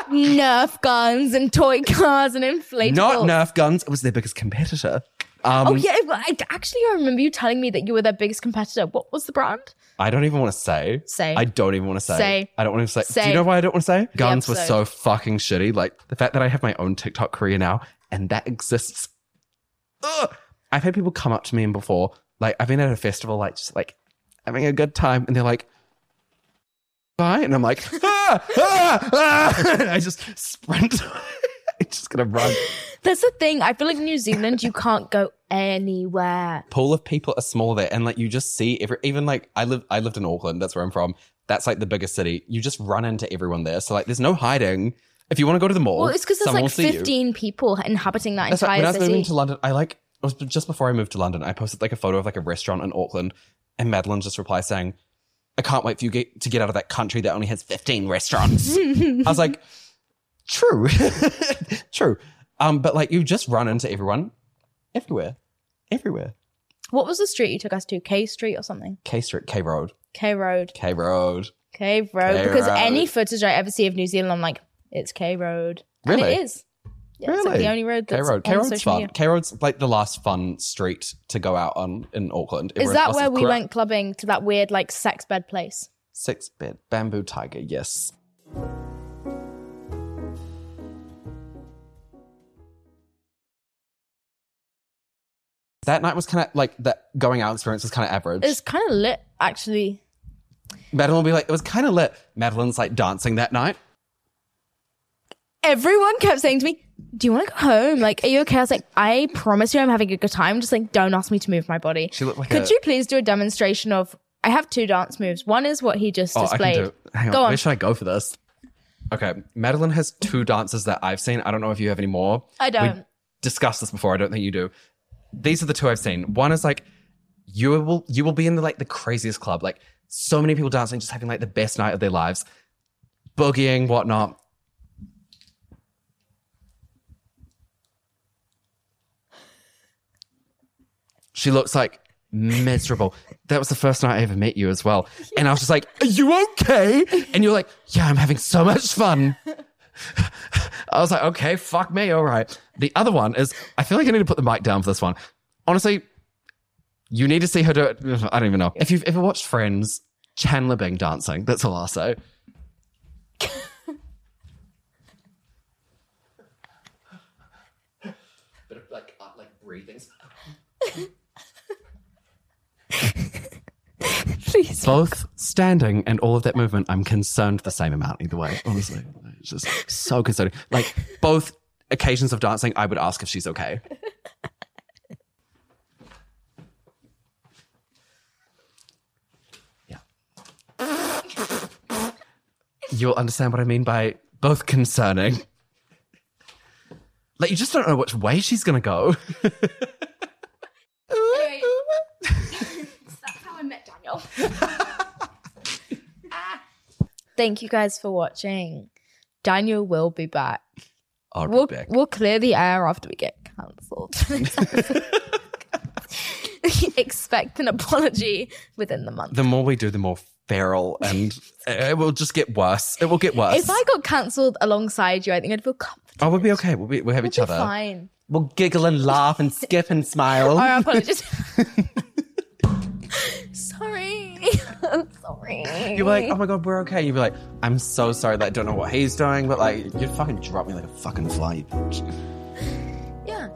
Nerf 0.10 0.82
guns 0.82 1.34
and 1.34 1.52
toy 1.52 1.82
cars 1.82 2.36
and 2.36 2.44
inflatables. 2.44 2.96
not 2.96 3.28
Nerf 3.28 3.56
guns. 3.56 3.84
It 3.84 3.90
was 3.90 4.02
their 4.02 4.12
biggest 4.12 4.36
competitor. 4.36 5.02
Um, 5.44 5.68
Oh 5.68 5.76
yeah, 5.76 5.98
well, 6.06 6.22
I, 6.26 6.38
actually, 6.50 6.82
I 6.92 6.96
remember 6.96 7.22
you 7.22 7.30
telling 7.30 7.60
me 7.60 7.70
that 7.72 7.86
you 7.88 7.94
were 7.94 8.02
their 8.02 8.14
biggest 8.14 8.42
competitor. 8.42 8.86
What 8.86 9.12
was 9.12 9.26
the 9.26 9.32
brand? 9.32 9.74
I 10.00 10.10
don't 10.10 10.24
even 10.24 10.40
want 10.40 10.52
to 10.52 10.58
say. 10.58 11.02
Say. 11.06 11.36
I 11.36 11.46
don't 11.46 11.76
even 11.76 11.88
want 11.88 11.98
to 11.98 12.06
say. 12.06 12.18
Say. 12.18 12.52
I 12.58 12.64
don't 12.64 12.74
want 12.74 12.88
to 12.88 12.92
say. 12.92 13.02
say. 13.04 13.24
Do 13.24 13.30
you 13.30 13.36
know 13.36 13.44
why 13.44 13.58
I 13.58 13.62
don't 13.62 13.74
want 13.74 13.82
to 13.82 13.86
say? 13.86 14.08
Guns 14.16 14.48
were 14.48 14.56
so 14.56 14.86
fucking 14.86 15.38
shitty. 15.40 15.76
Like 15.76 16.08
the 16.08 16.16
fact 16.16 16.34
that 16.34 16.42
I 16.42 16.48
have 16.48 16.64
my 16.64 16.76
own 16.80 16.96
TikTok 16.96 17.32
career 17.32 17.58
now 17.58 17.82
and 18.12 18.30
that 18.30 18.48
exists. 18.48 19.10
Ugh. 20.04 20.36
I've 20.72 20.84
had 20.84 20.94
people 20.94 21.12
come 21.12 21.32
up 21.32 21.44
to 21.46 21.56
me 21.56 21.64
and 21.64 21.74
before, 21.74 22.14
like 22.40 22.56
I've 22.60 22.68
been 22.68 22.80
at 22.80 22.92
a 22.92 22.96
festival, 22.96 23.38
like 23.38 23.56
just 23.56 23.76
like 23.76 23.96
having 24.46 24.66
a 24.66 24.74
good 24.74 24.96
time, 24.96 25.26
and 25.28 25.36
they're 25.36 25.44
like, 25.44 25.68
"Bye," 27.18 27.42
and 27.42 27.54
I'm 27.54 27.62
like, 27.62 27.84
"Ah, 28.04 28.44
ah, 28.58 29.10
ah!" 29.14 29.64
and 29.80 29.90
I 29.90 30.00
just 30.00 30.38
sprint. 30.38 31.02
I'm 31.82 31.88
just 31.90 32.10
gonna 32.10 32.30
run. 32.30 32.54
That's 33.02 33.22
the 33.22 33.32
thing. 33.40 33.62
I 33.62 33.74
feel 33.74 33.88
like 33.88 33.98
New 33.98 34.18
Zealand, 34.18 34.64
you 34.64 34.72
can't 34.72 35.10
go 35.12 35.32
anywhere. 35.52 36.64
pool 36.70 36.94
of 36.94 37.04
people 37.04 37.34
are 37.38 37.42
small 37.42 37.76
there 37.76 37.90
and 37.92 38.06
like 38.06 38.18
you 38.18 38.28
just 38.28 38.56
see 38.56 38.80
every 38.80 38.98
even 39.04 39.26
like 39.26 39.50
I 39.56 39.66
live 39.66 39.84
I 39.90 40.00
lived 40.00 40.18
in 40.18 40.26
Auckland, 40.26 40.62
that's 40.62 40.76
where 40.76 40.84
I'm 40.84 40.92
from. 40.92 41.16
That's 41.48 41.68
like 41.68 41.80
the 41.80 41.86
biggest 41.86 42.16
city. 42.16 42.44
You 42.48 42.62
just 42.62 42.80
run 42.80 43.06
into 43.06 43.32
everyone 43.32 43.64
there. 43.64 43.82
So 43.82 43.94
like 43.94 44.06
there's 44.06 44.20
no 44.20 44.34
hiding. 44.34 44.94
If 45.30 45.40
you 45.40 45.48
want 45.48 45.56
to 45.56 45.60
go 45.60 45.68
to 45.68 45.74
the 45.74 45.80
mall, 45.80 46.00
Well, 46.00 46.10
it's 46.10 46.24
because 46.24 46.40
there's 46.40 46.54
like 46.54 46.62
will 46.62 46.70
see 46.70 46.88
you. 46.88 46.94
15 46.94 47.34
people 47.34 47.76
inhabiting 47.78 48.36
that 48.36 48.50
That's 48.50 48.62
like, 48.62 48.80
entire 48.80 48.92
when 48.92 48.96
I 48.96 49.00
was 49.00 49.10
moving 49.10 49.24
to 49.26 49.34
London, 49.34 49.58
I 49.64 49.72
like 49.72 49.94
it 49.94 49.98
was 50.24 50.34
just 50.34 50.68
before 50.68 50.90
I 50.90 50.94
moved 50.94 51.12
to 51.14 51.18
London, 51.18 51.44
I 51.44 51.54
posted 51.54 51.82
like 51.82 51.92
a 51.92 51.98
photo 51.98 52.18
of 52.18 52.26
like 52.26 52.38
a 52.38 52.42
restaurant 52.42 52.84
in 52.84 52.92
Auckland 52.96 53.34
and 53.80 53.90
Madeline 53.92 54.22
just 54.22 54.38
replied 54.38 54.66
saying, 54.66 54.94
I 55.58 55.62
can't 55.62 55.84
wait 55.86 56.00
for 56.00 56.06
you 56.06 56.12
get, 56.12 56.42
to 56.42 56.50
get 56.50 56.62
out 56.62 56.70
of 56.70 56.76
that 56.76 56.90
country 56.90 57.22
that 57.22 57.34
only 57.34 57.48
has 57.48 57.62
15 57.64 58.08
restaurants. 58.08 58.76
I 58.78 59.24
was 59.26 59.38
like, 59.38 59.62
true. 60.48 60.88
true. 61.92 62.18
Um, 62.60 62.80
but 62.80 62.96
like 62.96 63.12
you 63.12 63.24
just 63.24 63.48
run 63.48 63.68
into 63.68 63.92
everyone 63.92 64.32
everywhere. 64.96 65.36
Everywhere. 65.92 66.34
what 66.92 67.06
was 67.06 67.20
the 67.20 67.28
street 67.28 67.52
you 67.52 67.60
took 67.60 67.74
us 67.74 67.86
to? 67.86 68.00
K 68.00 68.26
Street 68.26 68.56
or 68.56 68.64
something? 68.64 68.98
K 69.04 69.22
Street, 69.22 69.46
K 69.48 69.62
Road. 69.62 69.92
K 70.14 70.34
Road. 70.34 70.72
K 70.74 70.94
Road. 70.94 71.50
K 71.74 72.10
Road. 72.14 72.36
K 72.36 72.44
because 72.44 72.68
Road. 72.68 72.76
any 72.78 73.06
footage 73.06 73.44
I 73.44 73.52
ever 73.54 73.70
see 73.72 73.86
of 73.88 73.96
New 73.96 74.08
Zealand, 74.08 74.32
I'm 74.32 74.42
like, 74.42 74.60
it's 74.92 75.12
K 75.12 75.36
Road. 75.36 75.84
And 76.06 76.16
Really? 76.20 76.34
it 76.34 76.42
is. 76.42 76.64
Yeah, 77.24 77.32
It's 77.36 77.46
like 77.46 77.54
Really? 77.54 77.64
the 77.66 77.70
only 77.70 77.84
road 77.86 78.08
K 78.08 78.16
that's 78.18 78.30
Road. 78.30 78.44
K 78.44 78.58
Road's 78.58 78.84
fun. 78.84 79.08
K 79.08 79.28
Road's 79.28 79.62
like 79.62 79.80
the 79.80 79.88
last 79.88 80.22
fun 80.24 80.60
street 80.60 81.16
to 81.30 81.40
go 81.40 81.56
out 81.56 81.74
on 81.78 82.06
in 82.14 82.32
Auckland. 82.34 82.74
Is 82.76 82.92
that 82.92 83.14
where 83.14 83.32
we 83.32 83.46
went 83.46 83.72
clubbing 83.72 84.14
to 84.16 84.26
that 84.28 84.44
weird 84.44 84.72
like 84.72 84.92
sex 84.92 85.24
bed 85.26 85.48
place? 85.48 85.90
Six 86.12 86.50
bed 86.50 86.78
bamboo 86.90 87.24
tiger. 87.24 87.60
Yes. 87.60 88.12
That 95.86 96.02
night 96.02 96.16
was 96.16 96.26
kind 96.26 96.48
of 96.48 96.56
like 96.56 96.76
that 96.80 97.10
going 97.18 97.42
out 97.42 97.54
experience 97.54 97.84
was 97.84 97.92
kind 97.92 98.08
of 98.08 98.14
average. 98.16 98.44
It's 98.46 98.62
kind 98.62 98.84
of 98.90 98.96
lit, 98.96 99.22
actually. 99.40 100.02
Madeline 100.94 101.24
will 101.24 101.30
be 101.30 101.34
like, 101.34 101.46
it 101.50 101.52
was 101.52 101.62
kind 101.62 101.86
of 101.86 101.94
lit. 101.94 102.14
Madeline's 102.36 102.78
like 102.78 102.96
dancing 102.96 103.36
that 103.36 103.52
night. 103.52 103.76
Everyone 105.64 106.18
kept 106.20 106.42
saying 106.42 106.60
to 106.60 106.66
me, 106.66 106.84
"Do 107.16 107.28
you 107.28 107.32
want 107.34 107.48
to 107.48 107.52
go 107.54 107.58
home? 107.60 108.00
Like, 108.00 108.22
are 108.24 108.28
you 108.28 108.42
okay?" 108.42 108.58
I 108.58 108.62
was 108.62 108.72
like, 108.72 108.86
"I 108.98 109.28
promise 109.34 109.74
you, 109.74 109.80
I'm 109.80 109.90
having 109.90 110.12
a 110.12 110.18
good 110.18 110.32
time. 110.32 110.60
Just 110.62 110.72
like, 110.72 110.92
don't 110.92 111.14
ask 111.14 111.32
me 111.32 111.40
to 111.40 111.50
move 111.52 111.68
my 111.70 111.78
body." 111.78 112.10
She 112.12 112.26
looked 112.26 112.38
like 112.38 112.50
Could 112.50 112.64
a- 112.64 112.68
you 112.70 112.80
please 112.84 113.08
do 113.08 113.18
a 113.18 113.22
demonstration 113.22 113.92
of? 113.92 114.16
I 114.44 114.50
have 114.50 114.70
two 114.70 114.86
dance 114.86 115.20
moves. 115.22 115.48
One 115.48 115.66
is 115.66 115.82
what 115.82 115.98
he 115.98 116.12
just 116.12 116.36
Oh, 116.36 116.42
I 116.42 116.44
displayed. 116.44 116.76
can 116.76 116.84
do 116.84 116.90
it. 116.90 116.96
Hang 117.14 117.28
on. 117.28 117.32
Go 117.34 117.44
on. 117.44 117.50
Where 117.52 117.58
should 117.58 117.70
I 117.70 117.76
go 117.76 117.94
for 117.94 118.04
this? 118.04 118.38
Okay. 119.14 119.34
Madeline 119.56 119.92
has 119.92 120.12
two 120.20 120.44
dances 120.44 120.84
that 120.84 121.00
I've 121.02 121.22
seen. 121.22 121.40
I 121.42 121.52
don't 121.52 121.62
know 121.62 121.72
if 121.72 121.80
you 121.80 121.88
have 121.90 121.98
any 122.00 122.08
more. 122.08 122.44
I 122.60 122.70
don't. 122.70 122.98
We 122.98 123.04
discussed 123.42 123.80
this 123.80 123.92
before. 123.92 124.14
I 124.14 124.18
don't 124.18 124.32
think 124.32 124.44
you 124.44 124.52
do. 124.52 124.70
These 125.32 125.64
are 125.64 125.66
the 125.66 125.74
two 125.74 125.88
I've 125.90 126.00
seen. 126.00 126.34
One 126.34 126.52
is 126.52 126.64
like 126.66 126.84
you 127.46 127.80
will 127.82 128.04
you 128.10 128.26
will 128.26 128.34
be 128.34 128.48
in 128.48 128.56
the 128.58 128.62
like 128.62 128.80
the 128.80 128.86
craziest 128.86 129.40
club, 129.40 129.64
like 129.64 129.80
so 130.10 130.42
many 130.42 130.56
people 130.56 130.70
dancing, 130.70 131.00
just 131.00 131.12
having 131.12 131.30
like 131.30 131.40
the 131.40 131.48
best 131.48 131.78
night 131.78 131.94
of 131.94 132.00
their 132.02 132.10
lives, 132.10 132.44
boogieing, 133.38 133.88
whatnot. 133.88 134.40
She 141.44 141.52
looks 141.52 141.76
like 141.76 142.00
miserable. 142.32 143.14
That 143.48 143.60
was 143.60 143.68
the 143.68 143.76
first 143.76 144.02
night 144.02 144.18
I 144.18 144.22
ever 144.22 144.34
met 144.34 144.56
you 144.56 144.70
as 144.70 144.86
well. 144.86 145.10
And 145.38 145.46
I 145.46 145.52
was 145.52 145.60
just 145.60 145.70
like, 145.70 145.90
Are 146.02 146.06
you 146.06 146.42
okay? 146.54 147.04
And 147.34 147.44
you're 147.44 147.52
like, 147.52 147.68
Yeah, 147.88 148.08
I'm 148.08 148.16
having 148.16 148.38
so 148.38 148.64
much 148.64 148.94
fun. 148.94 149.36
I 150.90 151.02
was 151.02 151.12
like, 151.12 151.22
Okay, 151.22 151.58
fuck 151.58 151.92
me. 151.94 152.12
All 152.12 152.24
right. 152.24 152.58
The 152.78 152.94
other 152.96 153.12
one 153.12 153.36
is, 153.36 153.54
I 153.78 153.84
feel 153.84 153.98
like 153.98 154.08
I 154.08 154.12
need 154.12 154.20
to 154.20 154.26
put 154.26 154.38
the 154.38 154.44
mic 154.44 154.64
down 154.64 154.82
for 154.84 154.90
this 154.90 155.02
one. 155.02 155.16
Honestly, 155.68 156.02
you 157.10 157.28
need 157.28 157.42
to 157.42 157.48
see 157.48 157.62
her 157.64 157.74
do 157.74 157.84
it. 157.84 157.98
I 158.32 158.40
don't 158.40 158.48
even 158.48 158.60
know. 158.60 158.72
If 158.78 158.90
you've 158.90 159.04
ever 159.04 159.20
watched 159.20 159.46
Friends, 159.46 160.00
Chandler 160.38 160.78
Bing 160.78 160.96
dancing, 160.96 161.44
that's 161.44 161.66
all 161.66 161.74
I'll 161.74 161.88
say. 161.88 162.16
Bit 168.02 168.78
of 168.78 168.90
like, 168.90 169.14
uh, 169.20 169.28
like 169.38 169.50
breathing. 169.62 170.00
Both 174.86 175.26
standing 175.36 176.04
and 176.06 176.20
all 176.20 176.36
of 176.36 176.44
that 176.44 176.56
movement, 176.56 176.88
I'm 176.90 177.04
concerned 177.04 177.62
the 177.62 177.72
same 177.72 177.94
amount 177.94 178.22
either 178.22 178.36
way. 178.38 178.60
Honestly, 178.66 179.04
it's 179.40 179.50
just 179.50 179.68
so 179.90 180.22
concerning. 180.22 180.54
Like 180.72 180.94
both 181.22 181.54
occasions 181.92 182.34
of 182.34 182.40
dancing, 182.40 182.74
I 182.76 182.86
would 182.86 182.98
ask 182.98 183.24
if 183.24 183.30
she's 183.30 183.48
okay. 183.48 183.80
Yeah, 189.88 189.98
you'll 192.92 193.14
understand 193.14 193.54
what 193.54 193.60
I 193.60 193.64
mean 193.64 193.84
by 193.84 194.16
both 194.42 194.66
concerning. 194.66 195.42
Like 197.40 197.50
you 197.50 197.58
just 197.58 197.74
don't 197.74 197.88
know 197.88 197.96
which 197.96 198.14
way 198.16 198.40
she's 198.40 198.64
gonna 198.64 198.80
go. 198.82 199.16
That's 199.42 199.62
how 203.44 203.58
I 203.58 203.64
met 203.64 203.86
Daniel. 203.86 204.22
Thank 207.38 207.62
you 207.62 207.70
guys 207.70 207.98
for 208.00 208.12
watching. 208.12 208.90
Daniel 209.44 209.86
will 209.86 210.10
be 210.10 210.26
back. 210.26 210.62
I'll 211.34 211.48
We'll, 211.48 211.68
back. 211.68 211.88
we'll 211.90 212.06
clear 212.08 212.38
the 212.40 212.54
air 212.56 212.86
after 212.88 213.10
we 213.10 213.16
get 213.16 213.36
cancelled. 213.58 214.16
Expect 216.98 217.60
an 217.60 217.68
apology 217.68 218.50
within 218.78 219.06
the 219.06 219.12
month. 219.12 219.34
the 219.36 219.44
more 219.44 219.64
we 219.66 219.76
do, 219.76 219.90
the 219.90 219.98
more 219.98 220.18
feral, 220.48 220.98
and 221.02 221.38
it 221.68 221.98
will 221.98 222.12
just 222.12 222.34
get 222.34 222.56
worse. 222.56 222.98
It 223.02 223.06
will 223.06 223.18
get 223.18 223.36
worse. 223.36 223.58
If 223.64 223.70
I 223.70 223.84
got 223.88 224.04
cancelled 224.04 224.58
alongside 224.62 225.26
you, 225.28 225.34
I 225.34 225.40
think 225.42 225.52
I'd 225.54 225.64
feel 225.64 225.74
comfortable. 225.74 226.26
oh, 226.26 226.30
we'll 226.30 226.40
be 226.40 226.52
okay. 226.54 226.76
We'll 226.76 226.88
be. 226.88 227.02
We'll 227.02 227.16
have 227.16 227.26
each 227.26 227.38
We'll 227.38 227.48
be 227.48 227.54
other. 227.54 227.64
fine. 227.66 228.10
We'll 228.30 228.52
giggle 228.56 228.86
and 228.86 229.04
laugh 229.04 229.40
and 229.40 229.52
skip 229.52 229.90
and 229.90 230.08
smile. 230.08 230.58
Our 230.58 230.80
apologies. 230.80 231.22
I'm 234.94 235.10
sorry. 235.22 235.64
You're 235.98 236.06
like, 236.06 236.26
oh 236.30 236.36
my 236.36 236.46
god, 236.46 236.66
we're 236.66 236.82
okay. 236.82 237.02
You'd 237.02 237.14
be 237.14 237.20
like, 237.20 237.34
I'm 237.64 237.80
so 237.80 238.12
sorry 238.12 238.38
that 238.38 238.46
I 238.46 238.50
don't 238.52 238.66
know 238.66 238.76
what 238.76 238.92
he's 238.92 239.16
doing, 239.16 239.48
but 239.48 239.58
like, 239.60 239.86
you'd 240.00 240.12
fucking 240.12 240.40
drop 240.40 240.68
me 240.68 240.74
like 240.76 240.84
a 240.84 240.88
fucking 240.88 241.30
fly, 241.30 241.54
you 241.56 241.64
bitch. 241.66 243.28
yeah. 243.28 243.50